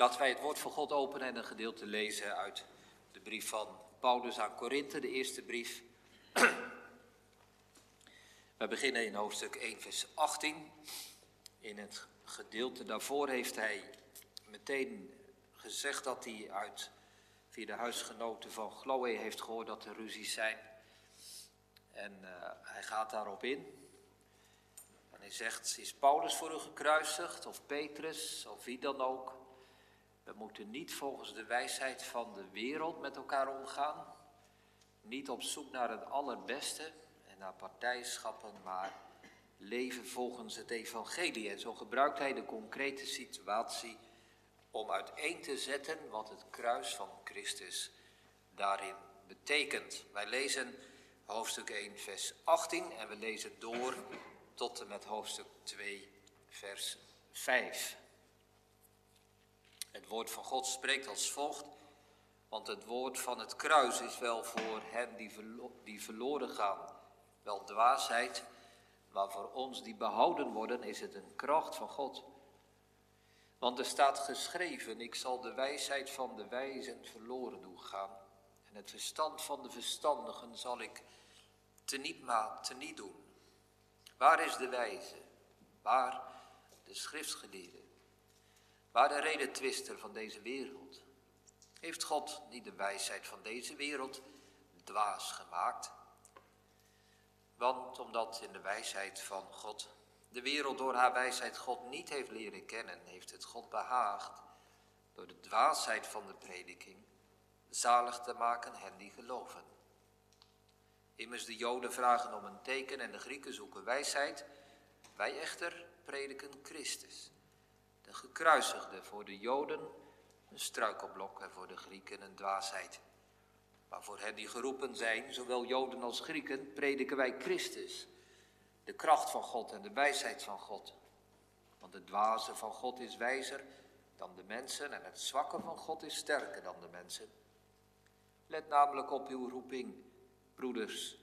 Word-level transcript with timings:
Laten 0.00 0.18
wij 0.18 0.28
het 0.28 0.40
woord 0.40 0.58
van 0.58 0.70
God 0.70 0.92
openen 0.92 1.26
en 1.26 1.36
een 1.36 1.44
gedeelte 1.44 1.86
lezen 1.86 2.36
uit 2.36 2.64
de 3.12 3.20
brief 3.20 3.48
van 3.48 3.78
Paulus 3.98 4.38
aan 4.38 4.54
Korinthe, 4.54 5.00
de 5.00 5.10
eerste 5.10 5.42
brief. 5.42 5.82
We 8.58 8.68
beginnen 8.68 9.06
in 9.06 9.14
hoofdstuk 9.14 9.54
1, 9.54 9.80
vers 9.80 10.06
18. 10.14 10.70
In 11.58 11.78
het 11.78 12.06
gedeelte 12.24 12.84
daarvoor 12.84 13.28
heeft 13.28 13.56
hij 13.56 13.90
meteen 14.48 15.14
gezegd 15.52 16.04
dat 16.04 16.24
hij 16.24 16.50
uit 16.50 16.90
via 17.48 17.66
de 17.66 17.72
huisgenoten 17.72 18.52
van 18.52 18.70
Chloe 18.70 19.16
heeft 19.16 19.42
gehoord 19.42 19.66
dat 19.66 19.84
er 19.84 19.96
ruzies 19.96 20.32
zijn. 20.32 20.58
En 21.90 22.18
uh, 22.22 22.28
hij 22.62 22.82
gaat 22.82 23.10
daarop 23.10 23.44
in. 23.44 23.88
En 25.10 25.20
hij 25.20 25.30
zegt, 25.30 25.78
is 25.78 25.94
Paulus 25.94 26.34
voor 26.34 26.52
u 26.52 26.58
gekruisigd, 26.58 27.46
of 27.46 27.66
Petrus, 27.66 28.46
of 28.46 28.64
wie 28.64 28.78
dan 28.78 29.00
ook? 29.00 29.39
We 30.30 30.36
moeten 30.36 30.70
niet 30.70 30.94
volgens 30.94 31.34
de 31.34 31.44
wijsheid 31.44 32.02
van 32.02 32.34
de 32.34 32.44
wereld 32.52 33.00
met 33.00 33.16
elkaar 33.16 33.58
omgaan. 33.58 34.14
Niet 35.00 35.30
op 35.30 35.42
zoek 35.42 35.72
naar 35.72 35.90
het 35.90 36.04
allerbeste 36.04 36.92
en 37.26 37.38
naar 37.38 37.54
partijschappen, 37.54 38.54
maar 38.64 38.92
leven 39.56 40.06
volgens 40.06 40.56
het 40.56 40.70
evangelie. 40.70 41.50
En 41.50 41.58
zo 41.58 41.74
gebruikt 41.74 42.18
hij 42.18 42.32
de 42.32 42.44
concrete 42.44 43.06
situatie 43.06 43.98
om 44.70 44.90
uiteen 44.90 45.40
te 45.40 45.56
zetten 45.56 46.10
wat 46.10 46.28
het 46.28 46.44
kruis 46.50 46.94
van 46.94 47.10
Christus 47.24 47.92
daarin 48.50 48.96
betekent. 49.26 50.04
Wij 50.12 50.26
lezen 50.26 50.74
hoofdstuk 51.24 51.70
1, 51.70 51.98
vers 51.98 52.34
18 52.44 52.92
en 52.92 53.08
we 53.08 53.16
lezen 53.16 53.60
door 53.60 53.96
tot 54.54 54.80
en 54.80 54.88
met 54.88 55.04
hoofdstuk 55.04 55.46
2, 55.62 56.08
vers 56.48 56.98
5. 57.32 57.98
Het 59.90 60.08
woord 60.08 60.30
van 60.30 60.44
God 60.44 60.66
spreekt 60.66 61.08
als 61.08 61.30
volgt, 61.30 61.66
want 62.48 62.66
het 62.66 62.84
woord 62.84 63.18
van 63.18 63.38
het 63.38 63.56
kruis 63.56 64.00
is 64.00 64.18
wel 64.18 64.44
voor 64.44 64.80
hen 64.84 65.16
die, 65.16 65.32
die 65.84 66.02
verloren 66.02 66.48
gaan, 66.48 66.78
wel 67.42 67.64
dwaasheid, 67.64 68.44
maar 69.10 69.30
voor 69.30 69.50
ons 69.52 69.82
die 69.82 69.94
behouden 69.94 70.52
worden 70.52 70.82
is 70.82 71.00
het 71.00 71.14
een 71.14 71.34
kracht 71.36 71.76
van 71.76 71.88
God. 71.88 72.24
Want 73.58 73.78
er 73.78 73.84
staat 73.84 74.18
geschreven, 74.18 75.00
ik 75.00 75.14
zal 75.14 75.40
de 75.40 75.54
wijsheid 75.54 76.10
van 76.10 76.36
de 76.36 76.48
wijzen 76.48 77.04
verloren 77.04 77.60
doen 77.60 77.80
gaan 77.80 78.10
en 78.68 78.76
het 78.76 78.90
verstand 78.90 79.42
van 79.42 79.62
de 79.62 79.70
verstandigen 79.70 80.56
zal 80.56 80.80
ik 80.80 81.02
teniet, 81.84 82.24
teniet 82.62 82.96
doen. 82.96 83.24
Waar 84.16 84.44
is 84.44 84.56
de 84.56 84.68
wijze? 84.68 85.16
Waar 85.82 86.22
de 86.84 86.94
schriftgeleerde? 86.94 87.89
Waar 88.90 89.08
de 89.08 89.20
redetwister 89.20 89.98
van 89.98 90.12
deze 90.12 90.40
wereld? 90.40 91.02
Heeft 91.80 92.02
God 92.02 92.42
niet 92.48 92.64
de 92.64 92.72
wijsheid 92.72 93.26
van 93.26 93.42
deze 93.42 93.76
wereld 93.76 94.22
dwaas 94.84 95.32
gemaakt? 95.32 95.92
Want 97.54 97.98
omdat 97.98 98.40
in 98.42 98.52
de 98.52 98.60
wijsheid 98.60 99.20
van 99.20 99.52
God 99.52 99.88
de 100.28 100.42
wereld 100.42 100.78
door 100.78 100.94
haar 100.94 101.12
wijsheid 101.12 101.58
God 101.58 101.88
niet 101.88 102.08
heeft 102.08 102.30
leren 102.30 102.66
kennen, 102.66 103.00
heeft 103.04 103.30
het 103.30 103.44
God 103.44 103.70
behaagd 103.70 104.42
door 105.12 105.26
de 105.26 105.40
dwaasheid 105.40 106.06
van 106.06 106.26
de 106.26 106.34
prediking 106.34 107.04
zalig 107.68 108.20
te 108.20 108.32
maken 108.32 108.74
hen 108.74 108.96
die 108.98 109.10
geloven. 109.10 109.64
Immers 111.14 111.44
de 111.44 111.56
Joden 111.56 111.92
vragen 111.92 112.34
om 112.34 112.44
een 112.44 112.62
teken 112.62 113.00
en 113.00 113.12
de 113.12 113.18
Grieken 113.18 113.54
zoeken 113.54 113.84
wijsheid. 113.84 114.44
Wij 115.16 115.40
echter 115.40 115.86
prediken 116.04 116.50
Christus, 116.62 117.30
de 118.10 118.16
gekruisigde 118.16 119.02
voor 119.02 119.24
de 119.24 119.38
Joden 119.38 119.80
een 120.50 120.60
struikelblok 120.60 121.40
en 121.40 121.50
voor 121.50 121.66
de 121.66 121.76
Grieken 121.76 122.22
een 122.22 122.34
dwaasheid. 122.34 123.00
Maar 123.88 124.02
voor 124.02 124.20
hen 124.20 124.34
die 124.34 124.48
geroepen 124.48 124.96
zijn, 124.96 125.34
zowel 125.34 125.64
Joden 125.64 126.02
als 126.02 126.20
Grieken, 126.20 126.72
prediken 126.72 127.16
wij 127.16 127.34
Christus, 127.38 128.08
de 128.84 128.92
kracht 128.92 129.30
van 129.30 129.42
God 129.42 129.72
en 129.72 129.82
de 129.82 129.92
wijsheid 129.92 130.42
van 130.42 130.58
God. 130.58 130.94
Want 131.78 131.92
het 131.92 132.06
dwaze 132.06 132.54
van 132.54 132.72
God 132.72 133.00
is 133.00 133.16
wijzer 133.16 133.64
dan 134.16 134.36
de 134.36 134.44
mensen 134.44 134.92
en 134.92 135.04
het 135.04 135.20
zwakke 135.20 135.60
van 135.60 135.78
God 135.78 136.02
is 136.02 136.16
sterker 136.16 136.62
dan 136.62 136.80
de 136.80 136.88
mensen. 136.88 137.28
Let 138.46 138.68
namelijk 138.68 139.10
op 139.10 139.28
uw 139.28 139.48
roeping 139.48 139.94
Broeders, 140.54 141.18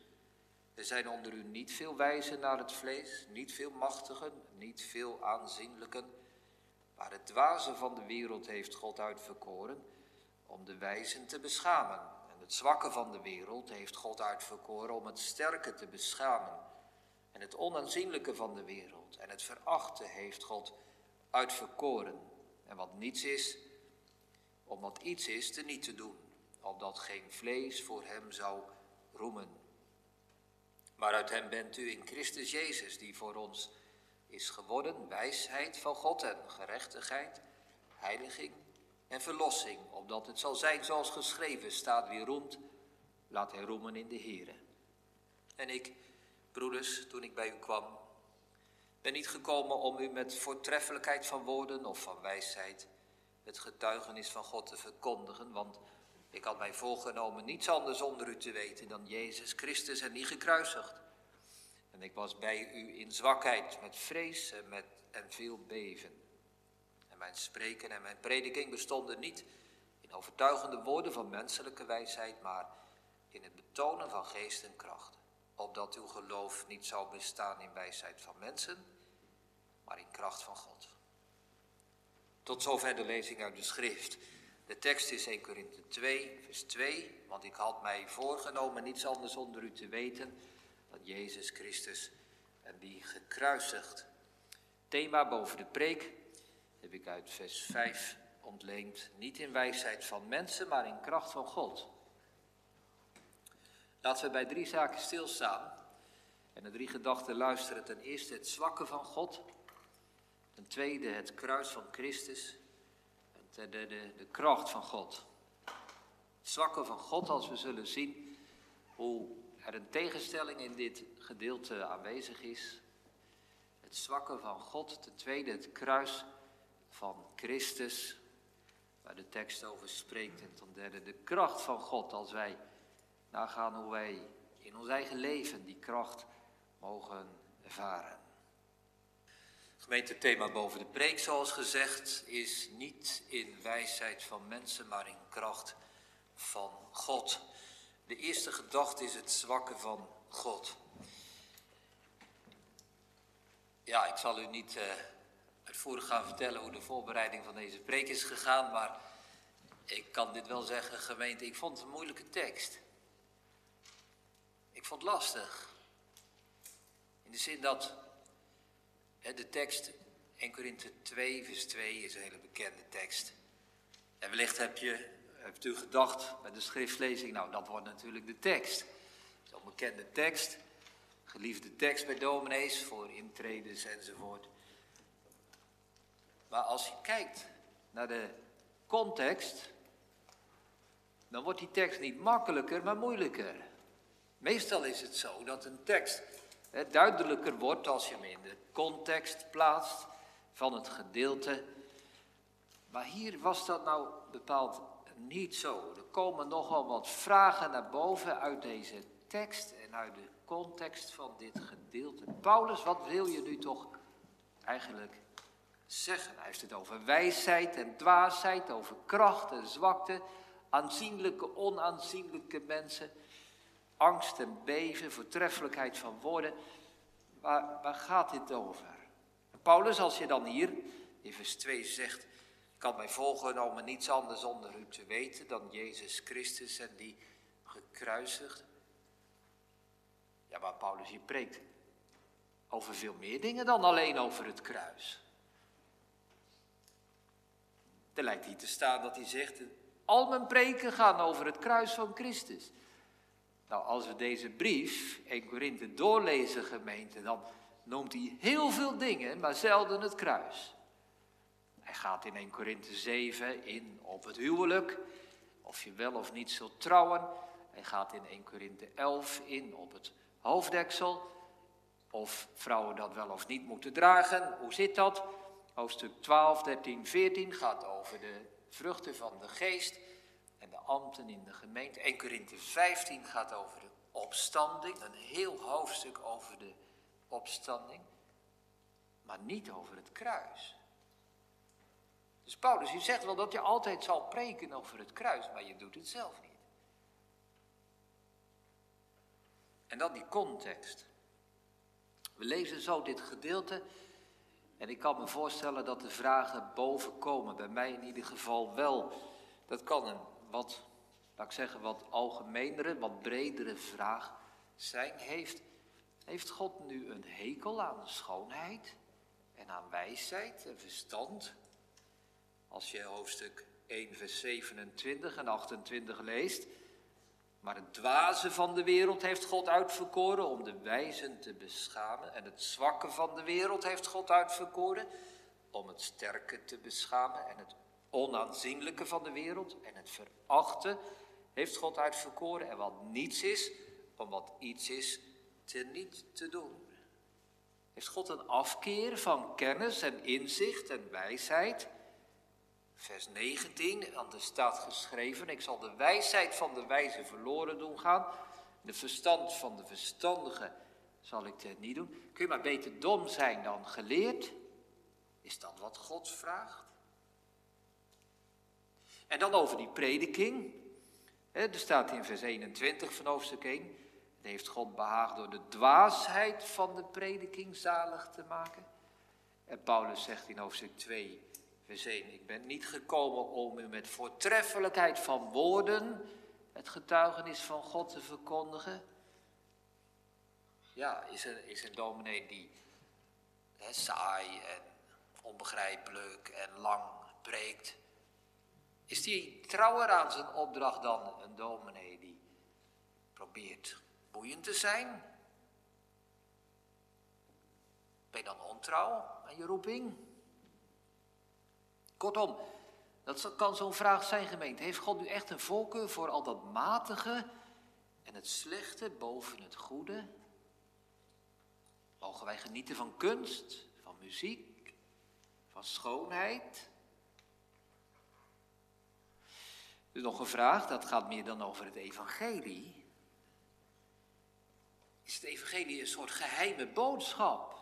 er 0.74 0.86
zijn 0.86 1.10
onder 1.10 1.34
u 1.34 1.44
niet 1.44 1.72
veel 1.72 1.96
wijzen 1.96 2.40
naar 2.40 2.58
het 2.58 2.74
vlees, 2.74 3.28
niet 3.30 3.54
veel 3.54 3.72
machtigen, 3.72 4.32
niet 4.56 4.82
veel 4.82 5.26
aanzienlijken, 5.26 6.17
maar 6.98 7.12
het 7.12 7.26
dwaze 7.26 7.76
van 7.76 7.96
de 7.96 8.06
wereld 8.06 8.48
heeft 8.48 8.76
God 8.76 9.00
uitverkoren 9.00 9.86
om 10.46 10.66
de 10.66 10.78
wijzen 10.78 11.28
te 11.28 11.40
beschamen. 11.40 12.00
En 12.34 12.40
het 12.40 12.54
zwakke 12.54 12.92
van 12.92 13.12
de 13.12 13.22
wereld 13.22 13.70
heeft 13.70 13.96
God 13.96 14.22
uitverkoren 14.22 14.96
om 14.96 15.06
het 15.06 15.20
sterke 15.20 15.74
te 15.74 15.88
beschamen. 15.88 16.60
En 17.32 17.42
het 17.42 17.56
onaanzienlijke 17.56 18.36
van 18.36 18.56
de 18.56 18.64
wereld 18.64 19.18
en 19.18 19.30
het 19.30 19.44
verachte 19.44 20.04
heeft 20.04 20.44
God 20.44 20.74
uitverkoren. 21.30 22.22
En 22.66 22.78
wat 22.78 22.94
niets 22.94 23.24
is, 23.24 23.58
om 24.64 24.82
wat 24.82 24.98
iets 24.98 25.28
is 25.28 25.52
te 25.52 25.62
niet 25.62 25.84
te 25.84 25.96
doen, 25.96 26.18
opdat 26.62 27.00
geen 27.00 27.32
vlees 27.32 27.84
voor 27.84 28.04
hem 28.04 28.32
zou 28.32 28.62
roemen. 29.14 29.50
Maar 30.96 31.14
uit 31.14 31.30
hem 31.30 31.50
bent 31.50 31.78
u 31.78 31.92
in 31.92 32.08
Christus 32.08 32.52
Jezus, 32.52 32.98
die 32.98 33.18
voor 33.18 33.36
ons 33.36 33.72
is 34.28 34.50
geworden 34.50 35.08
wijsheid 35.08 35.78
van 35.78 35.96
God 35.96 36.24
en 36.24 36.38
gerechtigheid, 36.48 37.42
heiliging 37.96 38.54
en 39.08 39.22
verlossing, 39.22 39.80
opdat 39.92 40.28
het 40.28 40.40
zal 40.40 40.56
zijn 40.56 40.84
zoals 40.84 41.10
geschreven 41.10 41.72
staat, 41.72 42.08
wie 42.10 42.26
roemt, 42.26 42.58
laat 43.28 43.52
hij 43.52 43.64
roemen 43.64 43.96
in 43.96 44.08
de 44.08 44.20
Here. 44.22 44.56
En 45.56 45.70
ik, 45.70 45.94
broeders, 46.52 47.08
toen 47.08 47.24
ik 47.24 47.36
bij 47.36 47.48
u 47.50 47.60
kwam, 47.60 48.00
ben 49.02 49.14
niet 49.14 49.28
gekomen 49.28 49.78
om 49.78 50.00
u 50.00 50.10
met 50.10 50.36
voortreffelijkheid 50.36 51.26
van 51.26 51.44
woorden 51.44 51.86
of 51.86 52.02
van 52.02 52.22
wijsheid 52.22 52.88
het 53.44 53.60
getuigenis 53.60 54.30
van 54.30 54.44
God 54.44 54.66
te 54.66 54.78
verkondigen, 54.78 55.52
want 55.52 55.80
ik 56.30 56.44
had 56.44 56.58
mij 56.58 56.74
voorgenomen 56.74 57.46
niets 57.46 57.70
anders 57.70 58.02
onder 58.02 58.28
u 58.28 58.38
te 58.38 58.52
weten 58.52 58.88
dan 58.88 59.06
Jezus 59.06 59.54
Christus 59.56 60.02
en 60.02 60.12
niet 60.12 60.28
gekruisigd. 60.28 61.02
En 61.98 62.04
ik 62.04 62.14
was 62.14 62.38
bij 62.38 62.74
u 62.74 63.00
in 63.00 63.12
zwakheid, 63.12 63.82
met 63.82 63.96
vrees 63.96 64.52
en, 64.52 64.70
met, 64.70 64.86
en 65.12 65.32
veel 65.32 65.58
beven. 65.58 66.22
En 67.08 67.18
mijn 67.18 67.36
spreken 67.36 67.92
en 67.92 68.02
mijn 68.02 68.20
prediking 68.20 68.70
bestonden 68.70 69.20
niet 69.20 69.46
in 70.02 70.14
overtuigende 70.14 70.82
woorden 70.82 71.14
van 71.14 71.30
menselijke 71.30 71.86
wijsheid, 71.86 72.42
maar 72.42 72.68
in 73.30 73.44
het 73.44 73.56
betonen 73.56 74.10
van 74.10 74.26
geest 74.26 74.64
en 74.64 74.76
kracht. 74.76 75.18
Opdat 75.56 75.96
uw 75.96 76.08
geloof 76.08 76.68
niet 76.68 76.86
zou 76.86 77.12
bestaan 77.12 77.62
in 77.62 77.74
wijsheid 77.74 78.22
van 78.22 78.36
mensen, 78.40 78.86
maar 79.84 80.00
in 80.00 80.12
kracht 80.12 80.44
van 80.44 80.56
God. 80.56 80.90
Tot 82.44 82.64
zover 82.64 82.96
de 82.96 83.06
lezing 83.06 83.42
uit 83.42 83.56
de 83.56 83.64
schrift. 83.64 84.18
De 84.66 84.78
tekst 84.78 85.12
is 85.12 85.28
1 85.28 85.42
Korinthe 85.42 85.88
2, 85.88 86.40
vers 86.46 86.64
2, 86.64 87.24
want 87.28 87.44
ik 87.44 87.54
had 87.54 87.82
mij 87.82 88.08
voorgenomen 88.08 88.84
niets 88.84 89.06
anders 89.06 89.36
onder 89.36 89.64
u 89.64 89.72
te 89.72 89.88
weten 89.88 90.40
Jezus 91.04 91.50
Christus 91.50 92.12
en 92.62 92.78
die 92.80 93.04
gekruisigd. 93.04 94.06
Thema 94.88 95.28
boven 95.28 95.58
de 95.58 95.66
preek 95.66 96.12
heb 96.80 96.94
ik 96.94 97.08
uit 97.08 97.30
vers 97.30 97.62
5 97.62 98.18
ontleend, 98.42 99.10
niet 99.16 99.40
in 99.40 99.52
wijsheid 99.52 100.06
van 100.06 100.28
mensen, 100.28 100.68
maar 100.68 100.88
in 100.88 101.02
kracht 101.02 101.32
van 101.32 101.46
God. 101.46 101.88
Laten 104.02 104.26
we 104.26 104.32
bij 104.32 104.46
drie 104.46 104.66
zaken 104.66 105.00
stilstaan 105.00 105.74
en 106.54 106.64
de 106.64 106.72
drie 106.72 106.88
gedachten 106.88 107.36
luisteren. 107.36 107.84
Ten 107.84 108.00
eerste 108.00 108.34
het 108.34 108.48
zwakke 108.48 108.86
van 108.86 109.06
God, 109.06 109.42
ten 110.54 110.68
tweede 110.68 111.08
het 111.10 111.34
kruis 111.34 111.68
van 111.68 111.88
Christus 111.92 112.58
de, 113.66 113.70
de, 113.70 114.14
de 114.18 114.26
kracht 114.32 114.70
van 114.70 114.84
God. 114.84 115.26
Het 116.40 116.50
zwakke 116.50 116.86
van 116.86 117.00
God 117.00 117.30
als 117.30 117.50
we 117.50 117.56
zullen 117.56 117.88
zien 117.88 118.38
hoe 118.86 119.28
er 119.68 119.76
een 119.76 119.90
tegenstelling 119.90 120.60
in 120.60 120.76
dit 120.76 121.04
gedeelte 121.18 121.86
aanwezig 121.86 122.42
is. 122.42 122.82
Het 123.80 123.96
zwakke 123.96 124.38
van 124.38 124.60
God, 124.60 125.04
ten 125.04 125.16
tweede 125.16 125.52
het 125.52 125.72
kruis 125.72 126.26
van 126.90 127.26
Christus, 127.36 128.20
waar 129.02 129.16
de 129.16 129.30
tekst 129.30 129.64
over 129.64 129.90
spreekt. 129.90 130.42
En 130.42 130.54
ten 130.54 130.74
derde 130.74 131.04
de 131.04 131.14
kracht 131.14 131.62
van 131.62 131.80
God 131.80 132.14
als 132.14 132.32
wij 132.32 132.58
nagaan 133.30 133.76
hoe 133.76 133.92
wij 133.92 134.28
in 134.58 134.78
ons 134.78 134.88
eigen 134.88 135.18
leven 135.18 135.66
die 135.66 135.80
kracht 135.80 136.26
mogen 136.80 137.40
ervaren. 137.64 138.20
Gemeentethema 139.78 140.52
boven 140.52 140.80
de 140.80 140.86
preek, 140.86 141.20
zoals 141.20 141.52
gezegd, 141.52 142.24
is 142.28 142.70
niet 142.70 143.24
in 143.28 143.62
wijsheid 143.62 144.24
van 144.24 144.48
mensen, 144.48 144.88
maar 144.88 145.08
in 145.08 145.28
kracht 145.30 145.76
van 146.34 146.72
God. 146.92 147.56
De 148.08 148.16
eerste 148.16 148.52
gedachte 148.52 149.04
is 149.04 149.14
het 149.14 149.32
zwakke 149.32 149.78
van 149.78 150.10
God. 150.30 150.78
Ja, 153.84 154.06
ik 154.06 154.18
zal 154.18 154.40
u 154.40 154.48
niet 154.48 154.76
uh, 154.76 154.84
uitvoerig 155.64 156.08
gaan 156.08 156.26
vertellen 156.26 156.62
hoe 156.62 156.72
de 156.72 156.82
voorbereiding 156.82 157.46
van 157.46 157.56
deze 157.56 157.80
preek 157.80 158.08
is 158.08 158.24
gegaan, 158.24 158.72
maar 158.72 159.02
ik 159.86 160.12
kan 160.12 160.34
dit 160.34 160.48
wel 160.48 160.62
zeggen, 160.62 161.00
gemeente, 161.00 161.46
ik 161.46 161.56
vond 161.56 161.78
het 161.78 161.86
een 161.86 161.94
moeilijke 161.94 162.30
tekst. 162.30 162.80
Ik 164.72 164.86
vond 164.86 165.02
het 165.02 165.12
lastig. 165.12 165.76
In 167.24 167.32
de 167.32 167.38
zin 167.38 167.62
dat 167.62 167.94
de 169.22 169.50
tekst 169.50 169.92
1 170.36 170.52
Korinthe 170.52 171.02
2 171.02 171.46
vers 171.46 171.66
2 171.66 172.04
is 172.04 172.16
een 172.16 172.22
hele 172.22 172.40
bekende 172.40 172.90
tekst. 172.90 173.34
En 174.20 174.30
wellicht 174.30 174.58
heb 174.58 174.78
je, 174.78 175.17
hebt 175.48 175.66
u 175.66 175.76
gedacht 175.76 176.42
bij 176.42 176.52
de 176.52 176.62
schriftlezing, 176.62 177.34
nou 177.34 177.52
dat 177.52 177.68
wordt 177.68 177.86
natuurlijk 177.86 178.26
de 178.26 178.40
tekst. 178.40 178.86
Zo'n 179.44 179.62
bekende 179.66 180.12
tekst, 180.12 180.58
geliefde 181.26 181.76
tekst 181.76 182.06
bij 182.06 182.16
dominees 182.16 182.84
voor 182.84 183.12
intredens 183.12 183.86
enzovoort. 183.86 184.48
Maar 186.48 186.62
als 186.62 186.88
je 186.88 186.94
kijkt 187.02 187.46
naar 187.92 188.08
de 188.08 188.30
context, 188.88 189.70
dan 191.28 191.44
wordt 191.44 191.60
die 191.60 191.72
tekst 191.72 192.00
niet 192.00 192.20
makkelijker, 192.20 192.84
maar 192.84 192.98
moeilijker. 192.98 193.56
Meestal 194.38 194.84
is 194.84 195.02
het 195.02 195.16
zo 195.16 195.44
dat 195.44 195.66
een 195.66 195.84
tekst 195.84 196.22
hè, 196.70 196.90
duidelijker 196.90 197.58
wordt 197.58 197.88
als 197.88 198.10
je 198.10 198.14
hem 198.14 198.24
in 198.24 198.42
de 198.42 198.58
context 198.72 199.52
plaatst 199.52 200.08
van 200.52 200.74
het 200.74 200.88
gedeelte. 200.88 201.64
Maar 202.90 203.06
hier 203.06 203.40
was 203.40 203.66
dat 203.66 203.86
nou 203.86 204.08
bepaald 204.32 204.82
niet 205.18 205.56
zo. 205.56 205.94
Er 205.96 206.04
komen 206.12 206.48
nogal 206.48 206.88
wat 206.88 207.08
vragen 207.08 207.72
naar 207.72 207.90
boven 207.90 208.40
uit 208.40 208.62
deze 208.62 209.04
tekst 209.28 209.72
en 209.72 209.96
uit 209.96 210.16
de 210.16 210.30
context 210.46 211.14
van 211.14 211.34
dit 211.38 211.60
gedeelte. 211.60 212.24
Paulus, 212.42 212.84
wat 212.84 213.08
wil 213.08 213.26
je 213.26 213.42
nu 213.42 213.58
toch 213.58 213.88
eigenlijk 214.64 215.22
zeggen? 215.86 216.36
Hij 216.36 216.46
heeft 216.46 216.62
het 216.62 216.74
over 216.74 217.06
wijsheid 217.06 217.76
en 217.76 217.98
dwaasheid, 217.98 218.72
over 218.72 218.96
kracht 219.06 219.52
en 219.52 219.68
zwakte, 219.68 220.22
aanzienlijke, 220.70 221.56
onaanzienlijke 221.56 222.60
mensen, 222.60 223.12
angst 223.98 224.40
en 224.40 224.64
beven, 224.66 225.12
voortreffelijkheid 225.12 225.98
van 225.98 226.20
woorden. 226.22 226.54
Waar, 227.42 227.80
waar 227.82 227.96
gaat 227.96 228.30
dit 228.30 228.54
over? 228.54 228.86
Paulus, 229.62 230.00
als 230.00 230.18
je 230.18 230.28
dan 230.28 230.46
hier 230.46 230.74
in 231.22 231.34
vers 231.34 231.56
2 231.56 231.84
zegt, 231.84 232.28
ik 232.78 232.84
had 232.84 232.98
mij 232.98 233.10
volgenomen 233.10 233.86
niets 233.86 234.10
anders 234.10 234.44
onder 234.44 234.76
u 234.76 234.88
te 234.90 235.06
weten 235.06 235.48
dan 235.48 235.68
Jezus 235.72 236.22
Christus 236.26 236.80
en 236.80 236.96
die 236.96 237.18
gekruisigd. 237.64 238.66
Ja, 240.48 240.60
maar 240.60 240.74
Paulus 240.74 241.08
hier 241.10 241.20
preekt 241.20 241.60
over 242.70 242.96
veel 242.96 243.14
meer 243.14 243.42
dingen 243.42 243.66
dan 243.66 243.84
alleen 243.84 244.18
over 244.18 244.46
het 244.46 244.62
kruis. 244.62 245.22
Er 248.14 248.24
lijkt 248.24 248.46
hier 248.46 248.58
te 248.58 248.68
staan 248.68 249.02
dat 249.02 249.16
hij 249.16 249.26
zegt, 249.26 249.62
al 250.06 250.30
mijn 250.30 250.48
preken 250.48 250.94
gaan 250.94 251.20
over 251.20 251.46
het 251.46 251.58
kruis 251.58 251.94
van 251.94 252.16
Christus. 252.16 252.72
Nou, 253.68 253.86
als 253.86 254.08
we 254.08 254.16
deze 254.16 254.50
brief, 254.50 255.22
1 255.28 255.46
Korinthe, 255.46 255.94
doorlezen 255.94 256.64
gemeente, 256.64 257.22
dan 257.22 257.44
noemt 257.84 258.14
hij 258.14 258.38
heel 258.40 258.70
veel 258.70 258.98
dingen, 258.98 259.40
maar 259.40 259.56
zelden 259.56 260.02
het 260.02 260.16
kruis. 260.16 260.76
Gaat 261.98 262.26
in 262.26 262.36
1 262.36 262.50
Korinthe 262.50 262.94
7 262.94 263.66
in 263.66 264.00
op 264.04 264.24
het 264.24 264.38
huwelijk, 264.38 264.98
of 265.62 265.84
je 265.84 265.92
wel 265.92 266.14
of 266.14 266.34
niet 266.34 266.52
zult 266.52 266.82
trouwen. 266.82 267.28
Hij 267.72 267.84
gaat 267.84 268.14
in 268.14 268.26
1 268.28 268.44
Korinthe 268.44 268.92
11 268.96 269.42
in 269.46 269.76
op 269.76 269.94
het 269.94 270.12
hoofddeksel, 270.40 271.32
of 272.12 272.48
vrouwen 272.54 272.96
dat 272.96 273.14
wel 273.14 273.30
of 273.30 273.48
niet 273.48 273.66
moeten 273.66 273.94
dragen. 273.94 274.58
Hoe 274.60 274.74
zit 274.74 274.96
dat? 274.96 275.24
Hoofdstuk 275.74 276.22
12, 276.22 276.64
13, 276.64 277.08
14 277.08 277.54
gaat 277.54 277.86
over 277.86 278.20
de 278.20 278.46
vruchten 278.70 279.16
van 279.16 279.40
de 279.40 279.48
geest 279.48 280.00
en 280.58 280.70
de 280.70 280.80
ambten 280.80 281.30
in 281.30 281.44
de 281.44 281.54
gemeente. 281.54 282.00
1 282.00 282.18
Korinthe 282.18 282.58
15 282.58 283.26
gaat 283.26 283.54
over 283.54 283.80
de 283.80 283.90
opstanding, 284.12 285.02
een 285.02 285.14
heel 285.14 285.62
hoofdstuk 285.62 286.20
over 286.24 286.58
de 286.58 286.74
opstanding, 287.28 288.02
maar 289.22 289.40
niet 289.40 289.72
over 289.72 289.96
het 289.96 290.12
kruis. 290.12 290.77
Dus 292.48 292.58
Paulus, 292.58 292.92
je 292.92 293.00
zegt 293.00 293.26
wel 293.26 293.36
dat 293.36 293.52
je 293.52 293.60
altijd 293.60 294.04
zal 294.04 294.22
preken 294.22 294.72
over 294.72 295.00
het 295.00 295.14
kruis, 295.14 295.50
maar 295.54 295.64
je 295.64 295.76
doet 295.76 295.96
het 295.96 296.08
zelf 296.08 296.42
niet. 296.42 296.52
En 299.88 299.98
dan 299.98 300.14
die 300.14 300.28
context. 300.28 301.08
We 302.36 302.46
lezen 302.46 302.82
zo 302.82 303.02
dit 303.02 303.22
gedeelte 303.22 303.84
en 304.78 304.90
ik 304.90 305.00
kan 305.00 305.20
me 305.20 305.28
voorstellen 305.28 305.86
dat 305.86 306.02
de 306.02 306.10
vragen 306.10 306.72
boven 306.76 307.18
komen, 307.20 307.56
bij 307.56 307.68
mij 307.68 307.92
in 307.92 308.04
ieder 308.04 308.26
geval 308.26 308.76
wel. 308.76 309.12
Dat 309.66 309.84
kan 309.84 310.08
een 310.08 310.20
wat, 310.50 310.86
laat 311.36 311.46
ik 311.46 311.52
zeggen, 311.52 311.82
wat 311.82 312.06
algemenere, 312.10 312.98
wat 312.98 313.22
bredere 313.22 313.76
vraag 313.76 314.40
zijn. 314.76 315.18
Heeft 315.18 315.62
heeft 316.26 316.50
God 316.50 316.88
nu 316.88 317.12
een 317.12 317.24
hekel 317.28 317.82
aan 317.82 318.08
schoonheid 318.08 318.96
en 319.56 319.70
aan 319.70 319.90
wijsheid 319.90 320.66
en 320.66 320.80
verstand? 320.80 321.56
Als 322.68 322.92
je 322.92 323.04
hoofdstuk 323.04 323.66
1, 323.88 324.16
vers 324.16 324.40
27 324.40 325.36
en 325.36 325.48
28 325.48 326.20
leest. 326.20 326.68
Maar 327.60 327.76
het 327.76 327.94
dwaze 327.94 328.52
van 328.52 328.76
de 328.76 328.84
wereld 328.84 329.22
heeft 329.22 329.46
God 329.46 329.68
uitverkoren 329.68 330.48
om 330.48 330.64
de 330.64 330.80
wijzen 330.80 331.40
te 331.40 331.54
beschamen. 331.54 332.34
En 332.34 332.44
het 332.44 332.62
zwakke 332.62 333.10
van 333.10 333.36
de 333.36 333.44
wereld 333.44 333.84
heeft 333.84 334.08
God 334.08 334.32
uitverkoren 334.32 335.08
om 335.72 335.88
het 335.88 336.02
sterke 336.02 336.64
te 336.64 336.78
beschamen. 336.78 337.48
En 337.48 337.58
het 337.58 337.76
onaanzienlijke 338.10 339.06
van 339.06 339.24
de 339.24 339.32
wereld 339.32 339.76
en 339.82 339.96
het 339.96 340.10
verachten 340.10 340.98
heeft 341.54 341.78
God 341.78 341.98
uitverkoren. 341.98 342.70
En 342.70 342.78
wat 342.78 343.04
niets 343.04 343.44
is, 343.44 343.72
om 344.16 344.30
wat 344.30 344.52
iets 344.60 344.90
is 344.90 345.20
niet 345.74 346.26
te 346.34 346.50
doen. 346.50 346.88
Heeft 347.94 348.08
God 348.08 348.30
een 348.30 348.48
afkeer 348.48 349.18
van 349.18 349.56
kennis 349.56 350.02
en 350.02 350.24
inzicht 350.24 350.90
en 350.90 351.12
wijsheid? 351.12 351.88
Vers 353.00 353.28
19, 353.28 354.14
want 354.14 354.34
er 354.34 354.42
staat 354.42 354.80
geschreven, 354.80 355.50
ik 355.50 355.62
zal 355.62 355.80
de 355.80 355.96
wijsheid 355.96 356.56
van 356.56 356.74
de 356.74 356.86
wijze 356.86 357.26
verloren 357.26 357.78
doen 357.78 358.00
gaan, 358.00 358.26
de 358.82 358.94
verstand 358.94 359.54
van 359.54 359.78
de 359.78 359.86
verstandige 359.86 360.72
zal 361.20 361.46
ik 361.46 361.62
het 361.62 361.80
niet 361.80 361.96
doen. 361.96 362.30
Kun 362.34 362.44
je 362.44 362.48
maar 362.48 362.62
beter 362.62 363.00
dom 363.00 363.28
zijn 363.28 363.64
dan 363.64 363.88
geleerd? 363.88 364.52
Is 365.42 365.60
dat 365.60 365.80
wat 365.80 365.98
God 365.98 366.30
vraagt? 366.30 366.86
En 369.28 369.40
dan 369.40 369.54
over 369.54 369.78
die 369.78 369.90
prediking. 369.90 370.74
Er 371.52 371.74
staat 371.74 372.12
in 372.12 372.24
vers 372.24 372.42
21 372.42 373.14
van 373.14 373.26
hoofdstuk 373.26 373.64
1 373.64 373.98
heeft 374.42 374.68
God 374.68 374.96
behaagd 374.96 375.36
door 375.36 375.50
de 375.50 375.68
dwaasheid 375.68 376.64
van 376.64 376.96
de 376.96 377.04
prediking 377.04 377.76
zalig 377.76 378.30
te 378.30 378.44
maken. 378.44 378.86
En 379.66 379.84
Paulus 379.84 380.24
zegt 380.24 380.50
in 380.50 380.58
hoofdstuk 380.58 380.98
2, 380.98 381.42
1, 381.88 382.34
ik 382.34 382.46
ben 382.46 382.66
niet 382.66 382.88
gekomen 382.88 383.48
om 383.48 383.80
u 383.80 383.88
met 383.88 384.08
voortreffelijkheid 384.08 385.20
van 385.20 385.50
woorden 385.50 386.30
het 386.74 386.90
getuigenis 386.90 387.60
van 387.60 387.84
God 387.84 388.10
te 388.10 388.22
verkondigen. 388.22 389.04
Ja, 390.94 391.24
is 391.24 391.46
er, 391.46 391.68
is 391.68 391.84
een 391.84 391.96
dominee 391.96 392.48
die 392.48 392.72
hè, 393.78 393.94
saai 393.94 394.60
en 394.60 394.82
onbegrijpelijk 395.42 396.48
en 396.48 396.78
lang 396.78 397.04
preekt. 397.42 397.96
Is 399.06 399.22
die 399.22 399.60
trouwer 399.60 400.10
aan 400.10 400.32
zijn 400.32 400.54
opdracht 400.54 401.02
dan 401.02 401.42
een 401.42 401.56
dominee 401.56 402.20
die 402.20 402.42
probeert 403.34 404.02
boeiend 404.32 404.64
te 404.64 404.74
zijn? 404.74 405.24
Ben 408.30 408.40
je 408.40 408.48
dan 408.48 408.62
ontrouw 408.62 409.42
aan 409.46 409.58
je 409.58 409.66
roeping? 409.66 410.27
Kortom, 412.18 412.58
dat 413.24 413.56
kan 413.56 413.76
zo'n 413.76 413.94
vraag 413.94 414.24
zijn 414.24 414.48
gemeente. 414.48 414.84
Heeft 414.84 414.98
God 414.98 415.20
nu 415.20 415.28
echt 415.28 415.50
een 415.50 415.60
voorkeur 415.60 416.10
voor 416.10 416.30
al 416.30 416.44
dat 416.44 416.64
matige 416.64 417.46
en 418.24 418.34
het 418.36 418.48
slechte 418.48 419.10
boven 419.10 419.62
het 419.62 419.76
goede? 419.76 420.28
Mogen 422.20 422.46
wij 422.46 422.58
genieten 422.58 422.96
van 422.96 423.18
kunst, 423.18 423.88
van 424.04 424.16
muziek, 424.20 424.94
van 425.70 425.84
schoonheid? 425.84 426.90
Er 430.12 430.18
is 430.18 430.22
nog 430.22 430.40
een 430.40 430.46
vraag, 430.46 430.88
dat 430.88 431.06
gaat 431.06 431.28
meer 431.28 431.44
dan 431.44 431.62
over 431.62 431.86
het 431.86 431.96
evangelie 431.96 432.98
is 435.28 435.36
het 435.36 435.44
evangelie 435.44 436.00
een 436.00 436.08
soort 436.08 436.32
geheime 436.32 436.88
boodschap. 436.88 437.77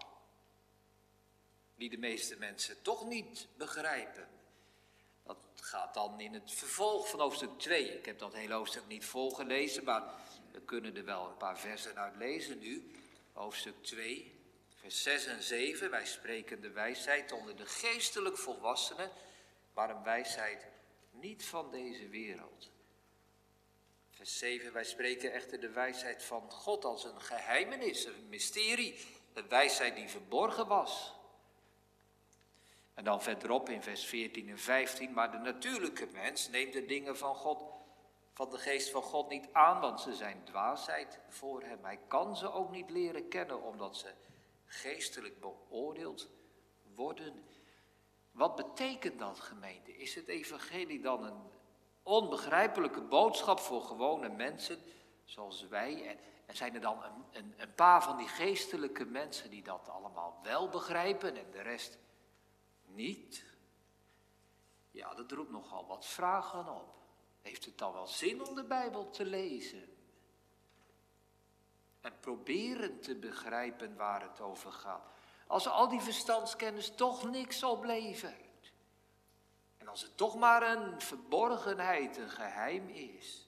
Die 1.75 1.89
de 1.89 1.97
meeste 1.97 2.37
mensen 2.37 2.81
toch 2.81 3.07
niet 3.07 3.47
begrijpen. 3.57 4.27
Dat 5.23 5.37
gaat 5.55 5.93
dan 5.93 6.19
in 6.19 6.33
het 6.33 6.51
vervolg 6.51 7.09
van 7.09 7.19
hoofdstuk 7.19 7.59
2. 7.59 7.97
Ik 7.97 8.05
heb 8.05 8.19
dat 8.19 8.33
hele 8.33 8.53
hoofdstuk 8.53 8.87
niet 8.87 9.05
volgelezen, 9.05 9.83
maar 9.83 10.03
we 10.51 10.61
kunnen 10.61 10.95
er 10.95 11.05
wel 11.05 11.27
een 11.27 11.37
paar 11.37 11.59
versen 11.59 11.95
uit 11.95 12.15
lezen 12.15 12.59
nu. 12.59 12.91
Hoofdstuk 13.33 13.83
2, 13.83 14.35
Vers 14.85 15.03
6 15.03 15.25
en 15.25 15.43
7, 15.43 15.89
wij 15.89 16.05
spreken 16.05 16.61
de 16.61 16.69
wijsheid 16.69 17.31
onder 17.31 17.55
de 17.55 17.65
geestelijk 17.65 18.37
volwassenen, 18.37 19.11
maar 19.73 19.89
een 19.89 20.03
wijsheid 20.03 20.67
niet 21.11 21.45
van 21.45 21.71
deze 21.71 22.09
wereld. 22.09 22.69
Vers 24.09 24.37
7, 24.37 24.73
wij 24.73 24.83
spreken 24.83 25.33
echter 25.33 25.59
de 25.59 25.69
wijsheid 25.69 26.23
van 26.23 26.51
God 26.51 26.85
als 26.85 27.03
een 27.03 27.21
geheimenis, 27.21 28.05
een 28.05 28.29
mysterie, 28.29 28.99
een 29.33 29.47
wijsheid 29.47 29.95
die 29.95 30.09
verborgen 30.09 30.67
was. 30.67 31.14
En 32.95 33.03
dan 33.03 33.21
verderop 33.21 33.69
in 33.69 33.81
vers 33.81 34.05
14 34.05 34.49
en 34.49 34.59
15, 34.59 35.13
maar 35.13 35.31
de 35.31 35.37
natuurlijke 35.37 36.07
mens 36.13 36.49
neemt 36.49 36.73
de 36.73 36.85
dingen 36.85 37.17
van 37.17 37.35
God, 37.35 37.63
van 38.33 38.49
de 38.49 38.57
geest 38.57 38.89
van 38.89 39.01
God 39.01 39.29
niet 39.29 39.47
aan, 39.51 39.79
want 39.79 40.01
ze 40.01 40.13
zijn 40.13 40.43
dwaasheid 40.43 41.19
voor 41.29 41.61
hem. 41.61 41.79
Hij 41.81 41.99
kan 42.07 42.35
ze 42.35 42.51
ook 42.51 42.71
niet 42.71 42.89
leren 42.89 43.27
kennen, 43.27 43.63
omdat 43.63 43.97
ze 43.97 44.13
geestelijk 44.65 45.39
beoordeeld 45.39 46.29
worden. 46.95 47.43
Wat 48.31 48.55
betekent 48.55 49.19
dat, 49.19 49.39
gemeente? 49.39 49.97
Is 49.97 50.15
het 50.15 50.27
evangelie 50.27 51.01
dan 51.01 51.23
een 51.23 51.41
onbegrijpelijke 52.03 53.01
boodschap 53.01 53.59
voor 53.59 53.81
gewone 53.81 54.29
mensen 54.29 54.79
zoals 55.23 55.67
wij? 55.67 56.07
En, 56.45 56.55
zijn 56.55 56.73
er 56.73 56.81
dan 56.81 57.03
een, 57.31 57.53
een 57.57 57.73
paar 57.73 58.03
van 58.03 58.17
die 58.17 58.27
geestelijke 58.27 59.05
mensen 59.05 59.49
die 59.49 59.63
dat 59.63 59.89
allemaal 59.89 60.39
wel 60.43 60.69
begrijpen 60.69 61.37
en 61.37 61.51
de 61.51 61.61
rest 61.61 61.97
niet? 62.95 63.43
Ja, 64.91 65.13
dat 65.13 65.31
roept 65.31 65.51
nogal 65.51 65.85
wat 65.85 66.05
vragen 66.05 66.75
op. 66.75 66.93
Heeft 67.41 67.65
het 67.65 67.77
dan 67.77 67.93
wel 67.93 68.07
zin 68.07 68.47
om 68.47 68.55
de 68.55 68.63
Bijbel 68.63 69.09
te 69.09 69.25
lezen? 69.25 69.95
En 72.01 72.19
proberen 72.19 72.99
te 73.01 73.15
begrijpen 73.15 73.95
waar 73.95 74.21
het 74.21 74.41
over 74.41 74.71
gaat. 74.71 75.03
Als 75.47 75.67
al 75.67 75.89
die 75.89 76.01
verstandskennis 76.01 76.95
toch 76.95 77.29
niks 77.29 77.63
oplevert. 77.63 78.73
En 79.77 79.87
als 79.87 80.01
het 80.01 80.17
toch 80.17 80.35
maar 80.35 80.77
een 80.77 81.01
verborgenheid, 81.01 82.17
een 82.17 82.29
geheim 82.29 82.89
is. 82.89 83.47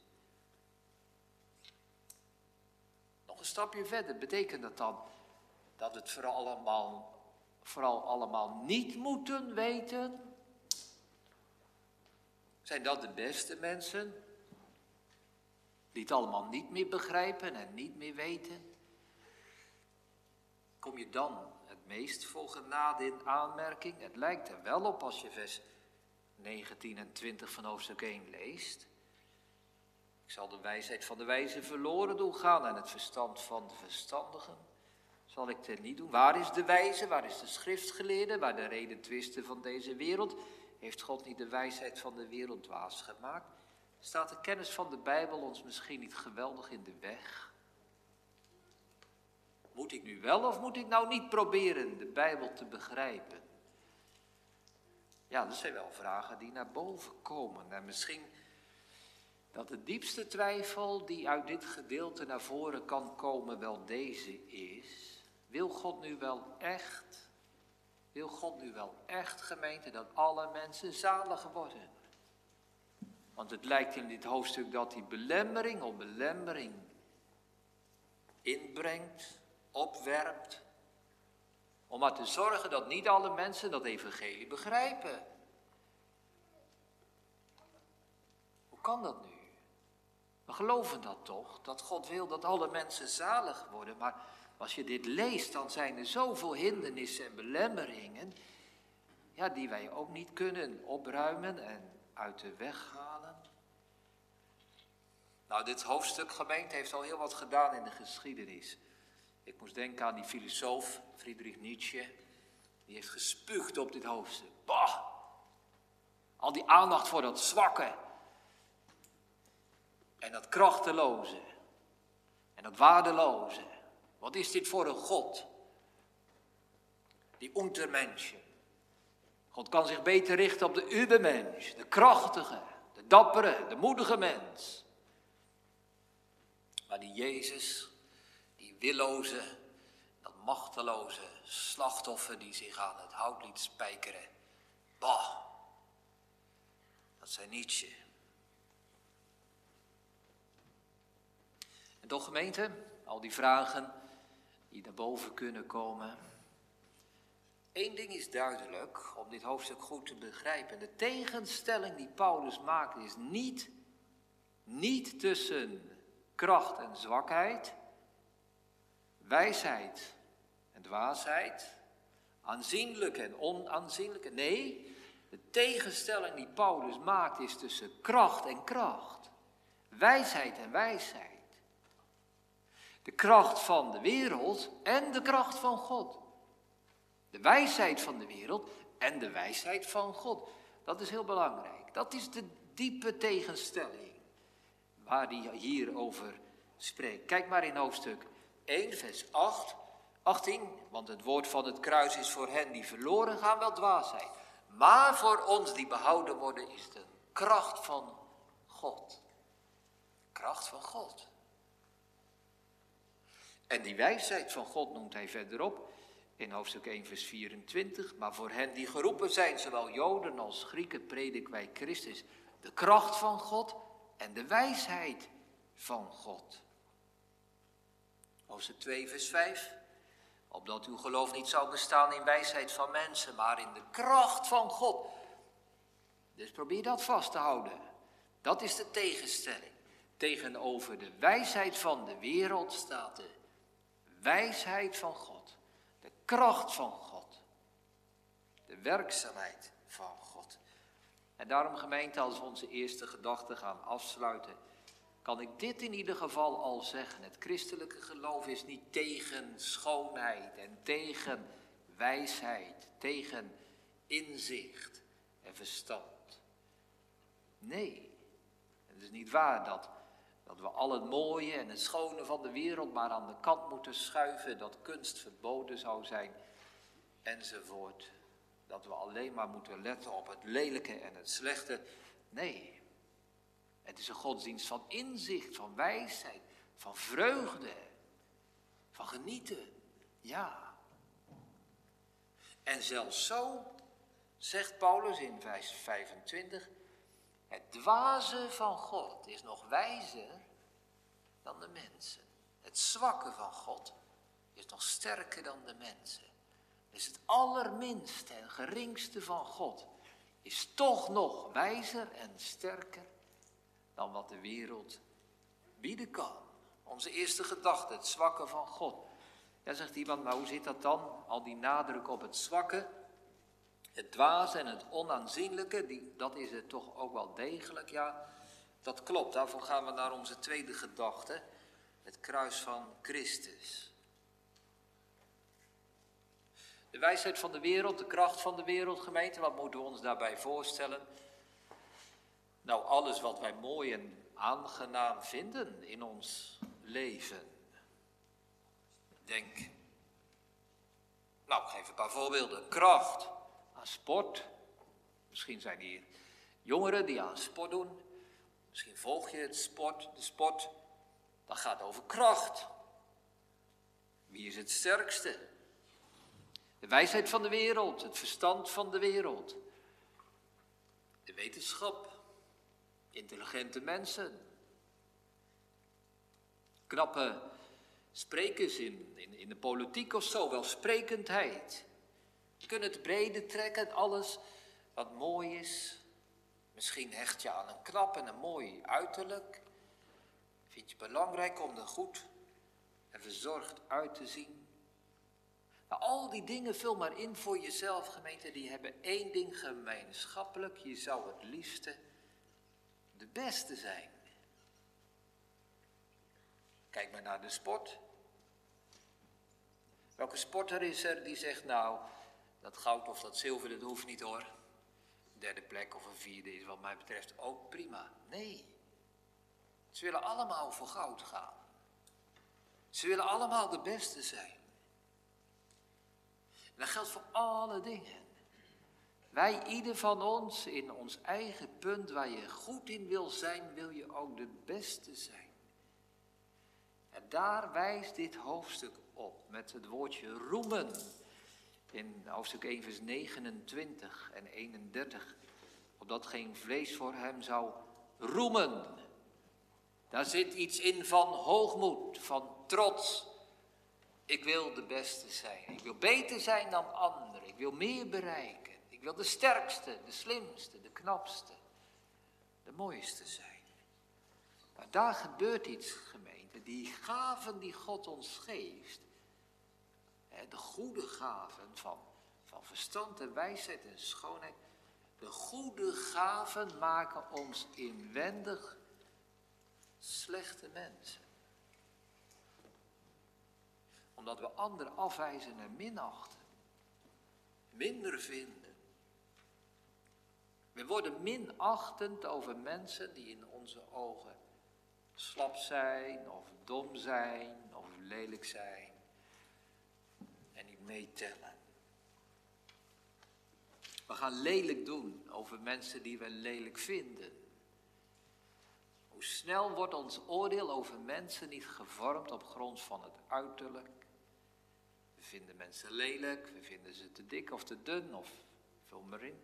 Nog 3.26 3.40
een 3.40 3.46
stapje 3.46 3.86
verder, 3.86 4.18
betekent 4.18 4.62
dat 4.62 4.78
dan 4.78 5.00
dat 5.76 5.96
het 5.96 6.12
vooral 6.12 6.36
allemaal 6.36 7.17
vooral 7.68 8.04
allemaal 8.04 8.62
niet 8.64 8.96
moeten 8.96 9.54
weten? 9.54 10.36
Zijn 12.62 12.84
dat 12.84 13.02
de 13.02 13.10
beste 13.10 13.56
mensen? 13.56 14.24
Die 15.92 16.02
het 16.02 16.12
allemaal 16.12 16.46
niet 16.46 16.70
meer 16.70 16.88
begrijpen 16.88 17.56
en 17.56 17.74
niet 17.74 17.96
meer 17.96 18.16
weten? 18.16 18.76
Kom 20.80 20.98
je 20.98 21.10
dan 21.10 21.54
het 21.66 21.86
meest 21.86 22.26
voor 22.26 22.50
genade 22.50 23.06
in 23.06 23.26
aanmerking? 23.26 24.02
Het 24.02 24.16
lijkt 24.16 24.50
er 24.50 24.62
wel 24.62 24.82
op 24.82 25.04
als 25.04 25.22
je 25.22 25.32
vers 25.32 25.62
19 26.36 26.98
en 26.98 27.12
20 27.12 27.52
van 27.52 27.66
hoofdstuk 27.66 28.02
1 28.02 28.30
leest. 28.30 28.88
Ik 30.26 30.32
zal 30.32 30.48
de 30.48 30.60
wijsheid 30.60 31.06
van 31.06 31.18
de 31.18 31.26
wijze 31.26 31.64
verloren 31.64 32.18
doen 32.18 32.36
gaan 32.36 32.66
en 32.66 32.76
het 32.76 32.90
verstand 32.90 33.42
van 33.42 33.68
de 33.68 33.74
verstandigen 33.74 34.76
zal 35.38 35.50
ik 35.50 35.66
het 35.66 35.82
niet 35.82 35.98
doen. 35.98 36.10
Waar 36.10 36.40
is 36.40 36.52
de 36.52 36.64
wijze? 36.64 37.08
Waar 37.08 37.26
is 37.26 37.40
de 37.40 37.48
schriftgeleerde? 37.48 38.38
Waar 38.38 38.56
de 38.56 38.66
reden 38.66 39.02
twisten 39.02 39.46
van 39.46 39.62
deze 39.62 39.96
wereld? 39.96 40.36
Heeft 40.80 41.02
God 41.02 41.26
niet 41.26 41.38
de 41.38 41.48
wijsheid 41.48 42.00
van 42.00 42.16
de 42.16 42.28
wereld 42.28 42.64
dwaas 42.64 43.02
gemaakt? 43.02 43.52
Staat 44.00 44.30
de 44.30 44.42
kennis 44.42 44.70
van 44.70 44.90
de 44.90 44.98
Bijbel 44.98 45.42
ons 45.42 45.64
misschien 45.64 46.00
niet 46.00 46.16
geweldig 46.16 46.70
in 46.70 46.84
de 46.84 46.96
weg? 47.00 47.54
Moet 49.72 49.92
ik 49.92 50.04
nu 50.04 50.22
wel 50.22 50.48
of 50.48 50.60
moet 50.60 50.78
ik 50.78 50.88
nou 50.88 51.08
niet 51.08 51.30
proberen 51.30 51.98
de 51.98 52.06
Bijbel 52.06 52.54
te 52.54 52.66
begrijpen? 52.66 53.42
Ja, 55.28 55.46
dat 55.46 55.56
zijn 55.56 55.74
wel 55.74 55.92
vragen 55.92 56.38
die 56.38 56.52
naar 56.52 56.72
boven 56.72 57.22
komen. 57.22 57.72
En 57.72 57.86
misschien 57.86 58.26
dat 59.52 59.68
de 59.68 59.84
diepste 59.84 60.28
twijfel 60.28 61.06
die 61.06 61.30
uit 61.30 61.48
dit 61.48 61.66
gedeelte 61.66 62.26
naar 62.26 62.42
voren 62.42 62.86
kan 62.86 63.16
komen 63.16 63.60
wel 63.60 63.86
deze 63.86 64.48
is. 64.48 65.07
Wil 65.48 65.70
God 65.70 66.00
nu 66.02 66.18
wel 66.18 66.56
echt, 66.58 67.30
wil 68.12 68.28
God 68.28 68.62
nu 68.62 68.74
wel 68.74 68.96
echt 69.06 69.42
gemeente 69.42 69.90
dat 69.90 70.08
alle 70.14 70.52
mensen 70.52 70.94
zalig 70.94 71.44
worden? 71.44 71.90
Want 73.34 73.52
het 73.52 73.66
lijkt 73.66 73.96
in 73.96 74.08
dit 74.08 74.24
hoofdstuk 74.24 74.72
dat 74.72 74.94
hij 74.94 75.04
belemmering 75.04 75.82
op 75.82 75.98
belemmering 75.98 76.74
inbrengt, 78.42 79.40
opwerpt, 79.72 80.62
om 81.88 82.00
maar 82.00 82.14
te 82.14 82.26
zorgen 82.26 82.70
dat 82.70 82.88
niet 82.88 83.08
alle 83.08 83.34
mensen 83.34 83.72
dat 83.72 83.86
evangelie 83.86 84.48
begrijpen. 84.48 85.26
Hoe 88.70 88.82
kan 88.82 89.04
dat 89.04 89.26
nu? 89.26 89.32
We 90.46 90.54
geloven 90.54 91.02
dat 91.02 91.18
toch, 91.26 91.62
dat 91.62 91.82
God 91.82 92.08
wil 92.08 92.28
dat 92.28 92.46
alle 92.46 92.68
mensen 92.68 93.08
zalig 93.08 93.68
worden, 93.70 93.98
maar 93.98 94.26
als 94.58 94.76
je 94.76 94.84
dit 94.84 95.06
leest, 95.06 95.54
dan 95.54 95.72
zijn 95.72 95.98
er 95.98 96.06
zoveel 96.06 96.56
hindernissen 96.56 97.26
en 97.26 97.36
belemmeringen, 97.36 98.34
ja, 99.34 99.50
die 99.50 99.70
wij 99.70 99.92
ook 99.92 100.10
niet 100.10 100.34
kunnen 100.34 100.84
opruimen 100.84 101.60
en 101.66 101.92
uit 102.14 102.40
de 102.40 102.56
weg 102.56 102.92
halen. 102.94 103.36
Nou, 105.48 105.64
dit 105.64 105.84
hoofdstuk 105.84 106.32
gemeente 106.32 106.76
heeft 106.76 106.94
al 106.94 107.02
heel 107.02 107.18
wat 107.18 107.34
gedaan 107.34 107.76
in 107.76 107.84
de 107.84 107.92
geschiedenis. 107.92 108.78
Ik 109.44 109.60
moest 109.60 109.76
denken 109.76 110.06
aan 110.06 110.16
die 110.16 110.24
filosoof 110.24 111.02
Friedrich 111.16 111.60
Nietzsche. 111.60 112.14
Die 112.86 112.96
heeft 112.96 113.10
gespuugd 113.10 113.78
op 113.78 113.92
dit 113.92 114.04
hoofdstuk. 114.04 114.50
Bah! 114.66 114.98
Al 116.36 116.52
die 116.52 116.70
aandacht 116.70 117.08
voor 117.08 117.22
dat 117.22 117.40
zwakke. 117.40 117.96
En 120.20 120.32
dat 120.32 120.50
krachteloze. 120.50 121.42
En 122.56 122.64
dat 122.64 122.78
waardeloze. 122.78 123.77
Wat 124.20 124.36
is 124.36 124.52
dit 124.52 124.68
voor 124.68 124.86
een 124.86 124.96
God? 124.96 125.46
Die 127.38 127.52
untermenschen. 127.56 128.42
God 129.50 129.70
kan 129.70 129.88
zich 129.88 130.02
beter 130.02 130.36
richten 130.36 130.68
op 130.68 130.74
de 130.76 131.02
übermensch, 131.02 131.74
de 131.74 131.88
krachtige, 131.88 132.62
de 132.94 133.08
dappere, 133.08 133.66
de 133.70 133.76
moedige 133.76 134.18
mens. 134.18 134.86
Maar 136.88 137.00
die 137.00 137.14
Jezus, 137.14 137.90
die 138.56 138.76
willoze, 138.80 139.58
dat 140.22 140.34
machteloze 140.44 141.30
slachtoffer 141.44 142.40
die 142.40 142.54
zich 142.54 142.78
aan 142.78 142.98
het 142.98 143.14
hout 143.14 143.44
liet 143.44 143.60
spijkeren. 143.60 144.30
Bah, 145.00 145.36
dat 147.20 147.30
zijn 147.30 147.50
Nietzsche. 147.50 147.96
En 152.00 152.08
toch 152.08 152.24
gemeente, 152.24 152.72
al 153.04 153.20
die 153.20 153.34
vragen, 153.34 153.97
die 154.78 154.86
naar 154.86 154.96
boven 154.96 155.34
kunnen 155.34 155.66
komen. 155.66 156.18
Eén 157.74 157.96
ding 157.96 158.14
is 158.14 158.30
duidelijk 158.30 159.18
om 159.18 159.30
dit 159.30 159.42
hoofdstuk 159.42 159.82
goed 159.82 160.06
te 160.06 160.16
begrijpen. 160.16 160.80
De 160.80 160.96
tegenstelling 160.96 161.96
die 161.96 162.08
Paulus 162.08 162.60
maakt 162.60 162.98
is 162.98 163.16
niet, 163.16 163.70
niet 164.64 165.20
tussen 165.20 165.90
kracht 166.36 166.80
en 166.80 166.98
zwakheid, 166.98 167.74
wijsheid 169.18 170.16
en 170.72 170.82
dwaasheid, 170.82 171.78
aanzienlijk 172.42 173.18
en 173.18 173.40
onaanzienlijk. 173.40 174.34
Nee, 174.34 174.96
de 175.30 175.50
tegenstelling 175.50 176.36
die 176.36 176.48
Paulus 176.48 177.00
maakt 177.00 177.40
is 177.40 177.58
tussen 177.58 178.02
kracht 178.02 178.46
en 178.46 178.64
kracht, 178.64 179.30
wijsheid 179.90 180.58
en 180.58 180.72
wijsheid. 180.72 181.37
De 183.08 183.14
kracht 183.14 183.60
van 183.60 183.92
de 183.92 184.00
wereld 184.00 184.70
en 184.84 185.12
de 185.12 185.22
kracht 185.22 185.58
van 185.58 185.78
God. 185.78 186.20
De 187.30 187.40
wijsheid 187.40 188.02
van 188.02 188.20
de 188.20 188.26
wereld 188.26 188.70
en 188.98 189.20
de 189.20 189.32
wijsheid 189.32 189.88
van 189.88 190.14
God. 190.14 190.50
Dat 190.86 191.02
is 191.02 191.10
heel 191.10 191.24
belangrijk. 191.24 191.94
Dat 191.94 192.14
is 192.14 192.30
de 192.32 192.44
diepe 192.74 193.18
tegenstelling 193.18 194.12
waar 195.04 195.28
hij 195.28 195.50
hier 195.54 195.98
over 195.98 196.40
spreekt. 196.78 197.26
Kijk 197.26 197.48
maar 197.48 197.64
in 197.64 197.76
hoofdstuk 197.76 198.26
1, 198.66 198.98
vers 198.98 199.32
8, 199.32 199.76
18. 200.24 200.62
Want 200.90 201.08
het 201.08 201.24
woord 201.24 201.48
van 201.48 201.66
het 201.66 201.80
kruis 201.80 202.18
is 202.18 202.30
voor 202.30 202.48
hen 202.48 202.72
die 202.72 202.86
verloren 202.86 203.38
gaan 203.38 203.60
wel 203.60 203.74
dwaasheid. 203.74 204.30
Maar 204.68 205.18
voor 205.18 205.44
ons 205.44 205.74
die 205.74 205.88
behouden 205.88 206.38
worden 206.38 206.70
is 206.70 206.90
de 206.90 207.04
kracht 207.32 207.86
van 207.86 208.18
God. 208.66 209.22
Kracht 210.32 210.68
van 210.68 210.82
God. 210.82 211.28
En 213.68 213.82
die 213.82 213.96
wijsheid 213.96 214.52
van 214.52 214.66
God 214.66 214.94
noemt 214.94 215.14
hij 215.14 215.30
verderop 215.30 215.92
in 216.36 216.52
hoofdstuk 216.52 216.86
1, 216.86 217.06
vers 217.06 217.24
24. 217.24 218.16
Maar 218.16 218.36
voor 218.36 218.50
hen 218.50 218.74
die 218.74 218.88
geroepen 218.88 219.32
zijn, 219.32 219.60
zowel 219.60 219.90
Joden 219.90 220.40
als 220.40 220.64
Grieken, 220.64 221.06
predik 221.06 221.48
wij 221.48 221.70
Christus. 221.74 222.24
De 222.62 222.72
kracht 222.72 223.18
van 223.18 223.40
God 223.40 223.76
en 224.18 224.34
de 224.34 224.46
wijsheid 224.46 225.30
van 225.76 226.12
God. 226.12 226.62
Hoofdstuk 228.46 228.80
2, 228.80 229.10
vers 229.10 229.30
5. 229.30 229.72
Opdat 230.48 230.86
uw 230.86 230.98
geloof 230.98 231.34
niet 231.34 231.48
zou 231.48 231.70
bestaan 231.70 232.14
in 232.14 232.24
wijsheid 232.24 232.72
van 232.72 232.92
mensen, 232.92 233.36
maar 233.36 233.62
in 233.62 233.74
de 233.74 233.84
kracht 233.92 234.48
van 234.48 234.70
God. 234.70 235.08
Dus 236.36 236.52
probeer 236.52 236.84
dat 236.84 237.04
vast 237.04 237.32
te 237.32 237.38
houden. 237.38 237.80
Dat 238.42 238.62
is 238.62 238.76
de 238.76 238.92
tegenstelling. 238.92 239.72
Tegenover 240.18 240.98
de 240.98 241.12
wijsheid 241.20 241.78
van 241.78 242.06
de 242.06 242.18
wereld 242.18 242.74
staat 242.74 243.16
de 243.16 243.37
wijsheid 244.28 244.98
van 244.98 245.14
God. 245.14 245.58
De 246.02 246.12
kracht 246.26 246.74
van 246.74 246.92
God. 246.92 247.44
De 248.66 248.78
werkzaamheid 248.78 249.72
van 249.88 250.18
God. 250.20 250.60
En 251.36 251.48
daarom 251.48 251.76
gemeente, 251.76 252.20
als 252.20 252.40
we 252.40 252.46
onze 252.46 252.70
eerste 252.70 253.08
gedachte 253.08 253.56
gaan 253.56 253.84
afsluiten, 253.84 254.56
kan 255.22 255.42
ik 255.42 255.60
dit 255.60 255.82
in 255.82 255.94
ieder 255.94 256.16
geval 256.16 256.64
al 256.64 256.82
zeggen. 256.82 257.24
Het 257.24 257.36
christelijke 257.40 258.02
geloof 258.02 258.48
is 258.48 258.64
niet 258.64 258.94
tegen 258.94 259.60
schoonheid 259.60 260.58
en 260.58 260.80
tegen 260.84 261.48
wijsheid, 261.96 262.88
tegen 262.98 263.56
inzicht 264.08 265.02
en 265.42 265.56
verstand. 265.56 266.42
Nee, 267.58 268.18
het 268.88 269.02
is 269.02 269.10
niet 269.10 269.30
waar 269.30 269.66
dat, 269.66 269.90
dat 270.48 270.60
we 270.60 270.68
al 270.68 270.92
het 270.92 271.04
mooie 271.04 271.54
en 271.54 271.70
het 271.70 271.80
schone 271.80 272.26
van 272.26 272.42
de 272.42 272.52
wereld 272.52 272.94
maar 272.94 273.10
aan 273.10 273.28
de 273.28 273.40
kant 273.42 273.70
moeten 273.70 273.94
schuiven, 273.94 274.58
dat 274.58 274.82
kunst 274.82 275.20
verboden 275.20 275.78
zou 275.78 276.06
zijn, 276.06 276.34
enzovoort. 277.22 278.12
Dat 278.68 278.86
we 278.86 278.94
alleen 278.94 279.34
maar 279.34 279.48
moeten 279.48 279.82
letten 279.82 280.12
op 280.12 280.28
het 280.28 280.44
lelijke 280.44 281.00
en 281.00 281.16
het 281.16 281.30
slechte. 281.30 281.82
Nee, 282.30 282.82
het 283.82 284.00
is 284.00 284.08
een 284.08 284.16
godsdienst 284.16 284.68
van 284.68 284.86
inzicht, 284.88 285.56
van 285.56 285.76
wijsheid, 285.76 286.42
van 286.76 286.96
vreugde, 286.96 287.74
van 288.92 289.08
genieten. 289.08 289.70
Ja. 290.20 290.76
En 292.64 292.84
zelfs 292.84 293.26
zo, 293.26 293.72
zegt 294.38 294.78
Paulus 294.78 295.20
in 295.20 295.42
vers 295.42 295.72
25, 295.72 296.70
het 297.48 297.72
dwaze 297.72 298.52
van 298.52 298.78
God 298.78 299.28
is 299.28 299.44
nog 299.44 299.68
wijzer 299.68 300.42
dan 301.42 301.60
de 301.60 301.68
mensen. 301.68 302.24
Het 302.62 302.78
zwakke 302.78 303.32
van 303.32 303.54
God 303.54 303.94
is 304.54 304.66
nog 304.66 304.82
sterker 304.82 305.44
dan 305.44 305.66
de 305.66 305.74
mensen. 305.74 306.28
Dus 306.90 307.06
het 307.06 307.20
allerminste 307.26 308.34
en 308.34 308.50
geringste 308.50 309.22
van 309.22 309.46
God 309.46 309.88
is 310.42 310.74
toch 310.74 311.10
nog 311.10 311.52
wijzer 311.54 312.12
en 312.12 312.34
sterker 312.36 313.06
dan 313.94 314.12
wat 314.12 314.30
de 314.30 314.40
wereld 314.40 315.00
bieden 315.80 316.12
kan. 316.12 316.36
Onze 316.84 317.12
eerste 317.12 317.44
gedachte, 317.44 317.94
het 317.94 318.08
zwakke 318.08 318.48
van 318.48 318.68
God. 318.68 319.06
Ja, 319.64 319.74
zegt 319.74 319.96
iemand, 319.96 320.24
maar 320.24 320.34
hoe 320.34 320.46
zit 320.46 320.64
dat 320.64 320.82
dan? 320.82 321.26
Al 321.28 321.44
die 321.44 321.56
nadruk 321.56 322.08
op 322.08 322.22
het 322.22 322.36
zwakke, 322.36 322.90
het 323.98 324.12
dwaze 324.12 324.60
en 324.60 324.66
het 324.66 324.86
onaanzienlijke, 324.90 325.86
die, 325.86 326.14
dat 326.18 326.36
is 326.36 326.52
het 326.52 326.70
toch 326.70 326.96
ook 326.96 327.14
wel 327.14 327.34
degelijk. 327.34 327.90
Ja, 327.90 328.30
dat 328.82 329.04
klopt. 329.04 329.34
Daarvoor 329.34 329.62
gaan 329.62 329.86
we 329.86 329.92
naar 329.92 330.12
onze 330.12 330.40
tweede 330.40 330.74
gedachte, 330.74 331.42
het 332.04 332.20
kruis 332.20 332.60
van 332.60 332.96
Christus. 333.02 333.94
De 336.90 337.00
wijsheid 337.00 337.40
van 337.40 337.52
de 337.52 337.60
wereld, 337.60 337.98
de 337.98 338.08
kracht 338.08 338.42
van 338.42 338.56
de 338.56 338.64
wereld, 338.64 339.00
gemeente, 339.00 339.40
wat 339.40 339.56
moeten 339.56 339.80
we 339.80 339.86
ons 339.86 340.02
daarbij 340.02 340.38
voorstellen? 340.38 341.08
Nou, 342.62 342.86
alles 342.86 343.22
wat 343.22 343.40
wij 343.40 343.54
mooi 343.54 343.94
en 343.94 344.28
aangenaam 344.34 345.22
vinden 345.22 345.84
in 345.84 346.04
ons 346.04 346.60
leven. 346.82 347.52
Denk. 349.26 349.58
Nou, 351.46 351.64
ik 351.64 351.70
geef 351.70 351.88
een 351.88 351.94
paar 351.94 352.12
voorbeelden. 352.12 352.68
Kracht 352.68 353.37
sport. 353.88 354.46
Misschien 355.30 355.62
zijn 355.62 355.80
hier 355.80 356.02
jongeren 356.62 357.06
die 357.06 357.22
aan 357.22 357.38
sport 357.38 357.72
doen. 357.72 358.02
Misschien 358.70 358.98
volg 358.98 359.30
je 359.30 359.38
het 359.38 359.56
sport, 359.56 360.10
de 360.16 360.22
sport. 360.22 360.70
Dat 361.46 361.58
gaat 361.58 361.82
over 361.82 362.04
kracht. 362.04 362.68
Wie 364.28 364.48
is 364.48 364.56
het 364.56 364.72
sterkste? 364.72 365.40
De 366.80 366.88
wijsheid 366.88 367.30
van 367.30 367.42
de 367.42 367.50
wereld, 367.50 368.02
het 368.02 368.18
verstand 368.18 368.70
van 368.70 368.92
de 368.92 369.00
wereld. 369.00 369.56
De 371.24 371.34
wetenschap, 371.34 372.22
intelligente 373.10 373.80
mensen. 373.80 374.48
Knappe 376.88 377.42
sprekers 378.12 378.78
in, 378.78 379.14
in, 379.16 379.34
in 379.34 379.50
de 379.50 379.56
politiek 379.56 380.14
of 380.14 380.24
zo, 380.24 380.50
welsprekendheid. 380.50 381.86
Kunt 382.66 382.84
het 382.84 383.02
brede 383.02 383.46
trekken, 383.46 383.92
alles 383.92 384.40
wat 384.94 385.14
mooi 385.14 385.56
is. 385.56 386.02
Misschien 386.74 387.14
hecht 387.14 387.42
je 387.42 387.52
aan 387.52 387.70
een 387.70 387.82
knap 387.82 388.18
en 388.18 388.28
een 388.28 388.40
mooi 388.40 388.82
uiterlijk. 388.84 389.62
Vind 390.68 390.90
je 390.90 390.96
belangrijk 390.96 391.62
om 391.62 391.78
er 391.78 391.88
goed 391.88 392.26
en 393.10 393.22
verzorgd 393.22 393.82
uit 393.88 394.16
te 394.16 394.28
zien. 394.28 394.68
Nou, 395.90 396.02
al 396.02 396.30
die 396.30 396.44
dingen 396.44 396.76
vul 396.76 396.96
maar 396.96 397.20
in 397.20 397.36
voor 397.36 397.58
jezelf, 397.58 398.08
gemeente. 398.08 398.52
Die 398.52 398.70
hebben 398.70 399.04
één 399.04 399.32
ding 399.32 399.60
gemeenschappelijk. 399.60 400.78
Je 400.78 400.96
zou 400.96 401.34
het 401.34 401.44
liefste 401.44 401.96
de 403.18 403.28
beste 403.28 403.76
zijn. 403.76 404.10
Kijk 406.90 407.12
maar 407.12 407.22
naar 407.22 407.42
de 407.42 407.50
sport. 407.50 408.00
Welke 410.16 410.38
sporter 410.38 410.82
is 410.82 411.04
er 411.04 411.24
die 411.24 411.36
zegt, 411.36 411.66
nou, 411.66 412.00
dat 412.60 412.78
goud 412.78 413.08
of 413.08 413.20
dat 413.20 413.38
zilver, 413.38 413.70
dat 413.70 413.82
hoeft 413.82 414.06
niet 414.06 414.22
hoor. 414.22 414.46
Een 415.34 415.40
derde 415.40 415.62
plek 415.62 415.96
of 415.96 416.06
een 416.06 416.18
vierde 416.18 416.56
is 416.56 416.64
wat 416.64 416.82
mij 416.82 416.98
betreft 416.98 417.38
ook 417.38 417.70
prima. 417.70 418.12
Nee. 418.30 418.66
Ze 419.92 420.06
willen 420.06 420.24
allemaal 420.24 420.72
voor 420.72 420.88
goud 420.88 421.22
gaan. 421.22 421.54
Ze 422.90 423.08
willen 423.08 423.28
allemaal 423.28 423.70
de 423.70 423.80
beste 423.80 424.22
zijn. 424.22 424.56
En 426.52 426.84
dat 426.84 426.88
geldt 426.88 427.10
voor 427.10 427.26
alle 427.32 427.82
dingen. 427.82 428.26
Wij, 429.30 429.66
ieder 429.66 429.96
van 429.96 430.22
ons, 430.22 430.66
in 430.66 430.92
ons 430.92 431.22
eigen 431.22 431.78
punt 431.80 432.10
waar 432.10 432.30
je 432.30 432.50
goed 432.50 432.90
in 432.90 433.08
wil 433.08 433.30
zijn, 433.30 433.74
wil 433.74 433.90
je 433.90 434.16
ook 434.16 434.38
de 434.38 434.48
beste 434.66 435.16
zijn. 435.16 435.50
En 437.10 437.30
daar 437.30 437.72
wijst 437.72 438.16
dit 438.16 438.36
hoofdstuk 438.36 438.96
op 439.14 439.50
met 439.50 439.72
het 439.72 439.88
woordje 439.88 440.30
roemen. 440.30 440.92
In 441.98 442.24
hoofdstuk 442.26 442.64
1, 442.64 442.84
vers 442.84 443.02
29 443.02 444.32
en 444.34 444.46
31. 444.46 445.36
Opdat 445.98 446.26
geen 446.26 446.56
vlees 446.56 446.96
voor 446.96 447.14
hem 447.14 447.42
zou 447.42 447.72
roemen. 448.18 448.86
Daar 450.10 450.26
zit 450.26 450.54
iets 450.54 450.80
in 450.80 451.06
van 451.06 451.28
hoogmoed, 451.28 452.18
van 452.18 452.56
trots. 452.68 453.28
Ik 454.26 454.44
wil 454.44 454.74
de 454.74 454.84
beste 454.84 455.30
zijn. 455.30 455.64
Ik 455.68 455.80
wil 455.80 455.96
beter 455.96 456.40
zijn 456.40 456.72
dan 456.72 456.94
anderen. 456.94 457.48
Ik 457.48 457.56
wil 457.56 457.72
meer 457.72 458.10
bereiken. 458.10 458.74
Ik 458.90 459.02
wil 459.02 459.14
de 459.14 459.24
sterkste, 459.24 460.00
de 460.06 460.12
slimste, 460.12 460.82
de 460.82 460.92
knapste, 460.92 461.54
de 462.64 462.72
mooiste 462.72 463.28
zijn. 463.28 463.62
Maar 464.76 464.92
daar 464.92 465.14
gebeurt 465.14 465.66
iets, 465.66 465.92
gemeente. 465.92 466.64
Die 466.64 466.86
gaven 466.86 467.60
die 467.60 467.74
God 467.74 468.08
ons 468.08 468.38
geeft, 468.38 469.00
de 470.50 470.58
goede 470.58 471.02
gaven 471.02 471.78
van, 471.78 472.00
van 472.44 472.64
verstand 472.64 473.20
en 473.20 473.34
wijsheid 473.34 473.86
en 473.86 474.00
schoonheid, 474.00 474.56
de 475.18 475.32
goede 475.32 475.92
gaven 475.92 476.78
maken 476.78 477.32
ons 477.32 477.68
inwendig 477.76 478.78
slechte 480.00 480.70
mensen. 480.70 481.22
Omdat 484.14 484.40
we 484.40 484.52
anderen 484.52 484.98
afwijzen 484.98 485.60
en 485.60 485.76
minachten, 485.76 486.40
minder 487.70 488.20
vinden 488.20 488.68
we 490.78 490.86
worden 490.86 491.24
minachtend 491.24 492.26
over 492.26 492.58
mensen 492.58 493.14
die 493.14 493.28
in 493.28 493.48
onze 493.48 493.82
ogen 493.92 494.36
slap 495.14 495.56
zijn, 495.56 496.30
of 496.30 496.48
dom 496.64 496.96
zijn, 496.96 497.76
of 497.76 497.86
lelijk 497.98 498.46
zijn. 498.46 498.87
En 500.88 500.94
meetellen. 500.94 501.56
We 504.08 504.14
gaan 504.14 504.42
lelijk 504.42 504.86
doen 504.86 505.30
over 505.30 505.60
mensen 505.60 506.04
die 506.04 506.18
we 506.18 506.30
lelijk 506.30 506.78
vinden. 506.78 507.32
Hoe 509.08 509.24
snel 509.24 509.72
wordt 509.72 509.94
ons 509.94 510.20
oordeel 510.28 510.72
over 510.72 511.00
mensen 511.00 511.50
niet 511.50 511.68
gevormd 511.68 512.32
op 512.32 512.44
grond 512.44 512.82
van 512.82 513.04
het 513.04 513.20
uiterlijk? 513.28 514.06
We 515.16 515.24
vinden 515.24 515.56
mensen 515.56 515.92
lelijk, 515.92 516.50
we 516.50 516.64
vinden 516.64 516.94
ze 516.94 517.12
te 517.12 517.28
dik 517.28 517.52
of 517.52 517.64
te 517.64 517.82
dun 517.82 518.16
of 518.16 518.30
vul 518.86 519.02
maar 519.02 519.24
in. 519.24 519.42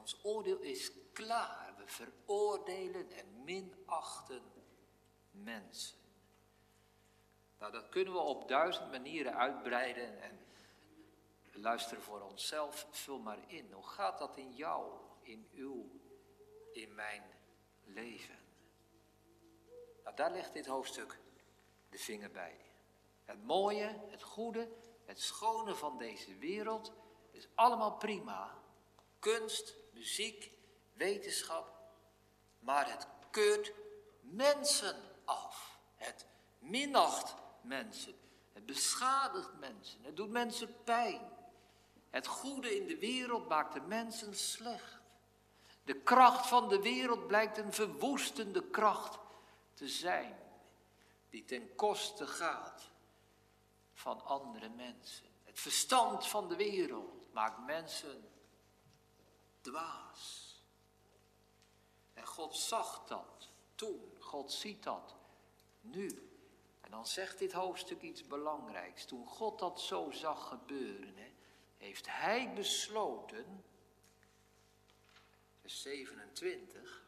Ons 0.00 0.24
oordeel 0.24 0.58
is 0.58 0.90
klaar. 1.12 1.74
We 1.76 1.86
veroordelen 1.86 3.10
en 3.10 3.44
minachten 3.44 4.42
mensen. 5.30 5.99
Nou, 7.60 7.72
dat 7.72 7.88
kunnen 7.88 8.12
we 8.12 8.18
op 8.18 8.48
duizend 8.48 8.90
manieren 8.90 9.36
uitbreiden 9.36 10.22
en 10.22 10.46
luisteren 11.52 12.02
voor 12.02 12.20
onszelf. 12.20 12.86
Vul 12.90 13.18
maar 13.18 13.38
in. 13.46 13.72
Hoe 13.72 13.86
gaat 13.86 14.18
dat 14.18 14.36
in 14.36 14.52
jou, 14.52 14.92
in 15.22 15.48
uw, 15.54 15.90
in 16.72 16.94
mijn 16.94 17.22
leven? 17.84 18.38
Nou, 20.04 20.16
daar 20.16 20.30
legt 20.30 20.52
dit 20.52 20.66
hoofdstuk 20.66 21.18
de 21.88 21.98
vinger 21.98 22.30
bij. 22.30 22.56
Het 23.24 23.44
mooie, 23.44 24.00
het 24.10 24.22
goede, 24.22 24.68
het 25.04 25.20
schone 25.20 25.74
van 25.74 25.98
deze 25.98 26.36
wereld 26.36 26.92
is 27.30 27.48
allemaal 27.54 27.96
prima. 27.96 28.58
Kunst, 29.18 29.74
muziek, 29.92 30.52
wetenschap. 30.92 31.78
Maar 32.58 32.90
het 32.90 33.06
keurt 33.30 33.72
mensen 34.20 34.96
af. 35.24 35.78
Het 35.96 36.26
minacht 36.58 37.34
mensen. 37.62 38.14
Het 38.52 38.66
beschadigt 38.66 39.58
mensen. 39.58 40.02
Het 40.02 40.16
doet 40.16 40.30
mensen 40.30 40.82
pijn. 40.84 41.20
Het 42.10 42.26
goede 42.26 42.76
in 42.76 42.86
de 42.86 42.98
wereld 42.98 43.48
maakt 43.48 43.72
de 43.72 43.80
mensen 43.80 44.36
slecht. 44.36 44.98
De 45.84 45.94
kracht 45.94 46.46
van 46.46 46.68
de 46.68 46.80
wereld 46.80 47.26
blijkt 47.26 47.58
een 47.58 47.72
verwoestende 47.72 48.70
kracht 48.70 49.18
te 49.74 49.88
zijn, 49.88 50.38
die 51.30 51.44
ten 51.44 51.74
koste 51.74 52.26
gaat 52.26 52.90
van 53.92 54.24
andere 54.24 54.68
mensen. 54.68 55.26
Het 55.44 55.60
verstand 55.60 56.26
van 56.26 56.48
de 56.48 56.56
wereld 56.56 57.32
maakt 57.32 57.66
mensen 57.66 58.28
dwaas. 59.60 60.54
En 62.14 62.26
God 62.26 62.56
zag 62.56 63.04
dat 63.06 63.48
toen, 63.74 64.16
God 64.18 64.52
ziet 64.52 64.82
dat 64.82 65.14
nu. 65.80 66.30
En 66.90 66.96
dan 66.96 67.06
zegt 67.06 67.38
dit 67.38 67.52
hoofdstuk 67.52 68.02
iets 68.02 68.26
belangrijks. 68.26 69.04
Toen 69.04 69.26
God 69.26 69.58
dat 69.58 69.80
zo 69.80 70.10
zag 70.10 70.48
gebeuren, 70.48 71.14
heeft 71.76 72.06
Hij 72.08 72.52
besloten, 72.54 73.64
vers 75.60 75.82
27, 75.82 77.04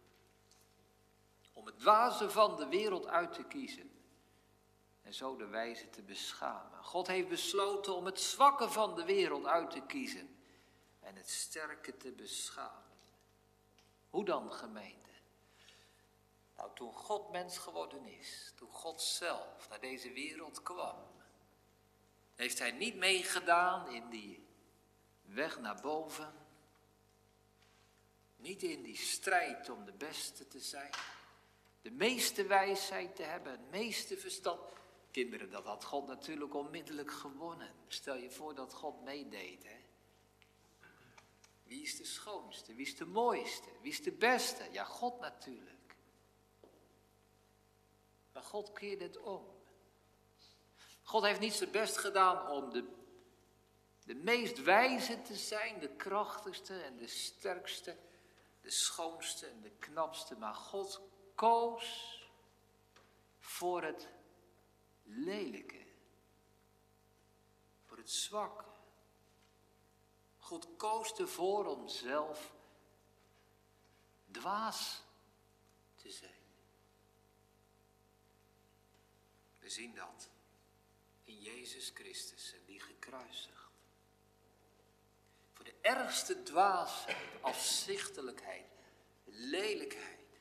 om 1.53 1.67
het 1.67 1.79
dwaze 1.79 2.31
van 2.31 2.57
de 2.57 2.69
wereld 2.69 3.07
uit 3.07 3.33
te 3.33 3.45
kiezen 3.45 3.91
en 5.03 5.15
zo 5.15 5.37
de 5.37 5.47
wijze 5.47 5.91
te 5.91 6.03
beschamen. 6.03 6.85
God 6.85 7.07
heeft 7.07 7.29
besloten 7.29 7.95
om 7.95 8.07
het 8.07 8.21
zwakke 8.21 8.71
van 8.71 8.95
de 8.95 9.05
wereld 9.05 9.47
uit 9.47 9.71
te 9.71 9.81
kiezen 9.81 10.37
en 11.01 11.17
het 11.17 11.31
sterke 11.31 11.97
te 11.97 12.13
beschamen. 12.13 12.97
Hoe 14.11 14.25
dan, 14.25 14.53
gemeente? 14.53 15.02
Nou, 16.63 16.75
toen 16.75 16.93
God 16.93 17.31
mens 17.31 17.59
geworden 17.59 18.07
is, 18.07 18.53
toen 18.57 18.71
God 18.71 19.03
zelf 19.03 19.69
naar 19.69 19.81
deze 19.81 20.13
wereld 20.13 20.63
kwam, 20.63 20.97
heeft 22.35 22.59
hij 22.59 22.71
niet 22.71 22.97
meegedaan 22.97 23.89
in 23.89 24.09
die 24.09 24.47
weg 25.23 25.61
naar 25.61 25.81
boven, 25.81 26.35
niet 28.37 28.63
in 28.63 28.83
die 28.83 28.97
strijd 28.97 29.69
om 29.71 29.85
de 29.85 29.93
beste 29.93 30.49
te 30.49 30.61
zijn, 30.61 30.91
de 31.81 31.91
meeste 31.91 32.47
wijsheid 32.47 33.17
te 33.17 33.23
hebben, 33.23 33.53
het 33.53 33.71
meeste 33.71 34.17
verstand. 34.17 34.61
Kinderen, 35.11 35.51
dat 35.51 35.65
had 35.65 35.85
God 35.85 36.07
natuurlijk 36.07 36.55
onmiddellijk 36.55 37.13
gewonnen. 37.13 37.75
Stel 37.89 38.17
je 38.17 38.31
voor 38.31 38.55
dat 38.55 38.75
God 38.75 39.03
meedeed, 39.05 39.65
hè? 39.65 39.81
Wie 41.65 41.83
is 41.83 41.97
de 41.97 42.05
schoonste? 42.05 42.75
Wie 42.75 42.87
is 42.87 42.97
de 42.97 43.07
mooiste? 43.07 43.69
Wie 43.81 43.91
is 43.91 44.03
de 44.03 44.13
beste? 44.13 44.69
Ja, 44.71 44.85
God 44.85 45.21
natuurlijk. 45.21 45.72
Maar 48.33 48.43
God 48.43 48.73
keerde 48.73 49.05
het 49.05 49.19
om. 49.19 49.61
God 51.03 51.23
heeft 51.23 51.41
niet 51.41 51.55
zijn 51.55 51.71
best 51.71 51.99
gedaan 51.99 52.49
om 52.49 52.71
de, 52.71 52.93
de 54.05 54.15
meest 54.15 54.63
wijze 54.63 55.23
te 55.23 55.37
zijn, 55.37 55.81
de 55.81 55.97
krachtigste 55.97 56.83
en 56.83 56.97
de 56.97 57.07
sterkste, 57.07 57.97
de 58.61 58.71
schoonste 58.71 59.47
en 59.47 59.61
de 59.61 59.71
knapste. 59.71 60.37
Maar 60.37 60.55
God 60.55 61.01
koos 61.35 62.21
voor 63.39 63.83
het 63.83 64.09
lelijke, 65.03 65.87
voor 67.85 67.97
het 67.97 68.11
zwakke. 68.11 68.65
God 70.39 70.69
koos 70.77 71.13
ervoor 71.13 71.67
om 71.67 71.89
zelf 71.89 72.55
dwaas 74.31 75.03
te 75.97 76.11
zijn. 76.11 76.41
We 79.59 79.62
zien 79.73 79.95
dat 79.95 80.29
in 81.25 81.41
Jezus 81.41 81.91
Christus 81.95 82.55
die 82.67 82.81
gekruisigd. 82.81 83.71
Voor 85.53 85.65
de 85.65 85.75
ergste 85.81 86.43
dwaasheid, 86.43 87.17
afzichtelijkheid, 87.41 88.67
lelijkheid, 89.25 90.41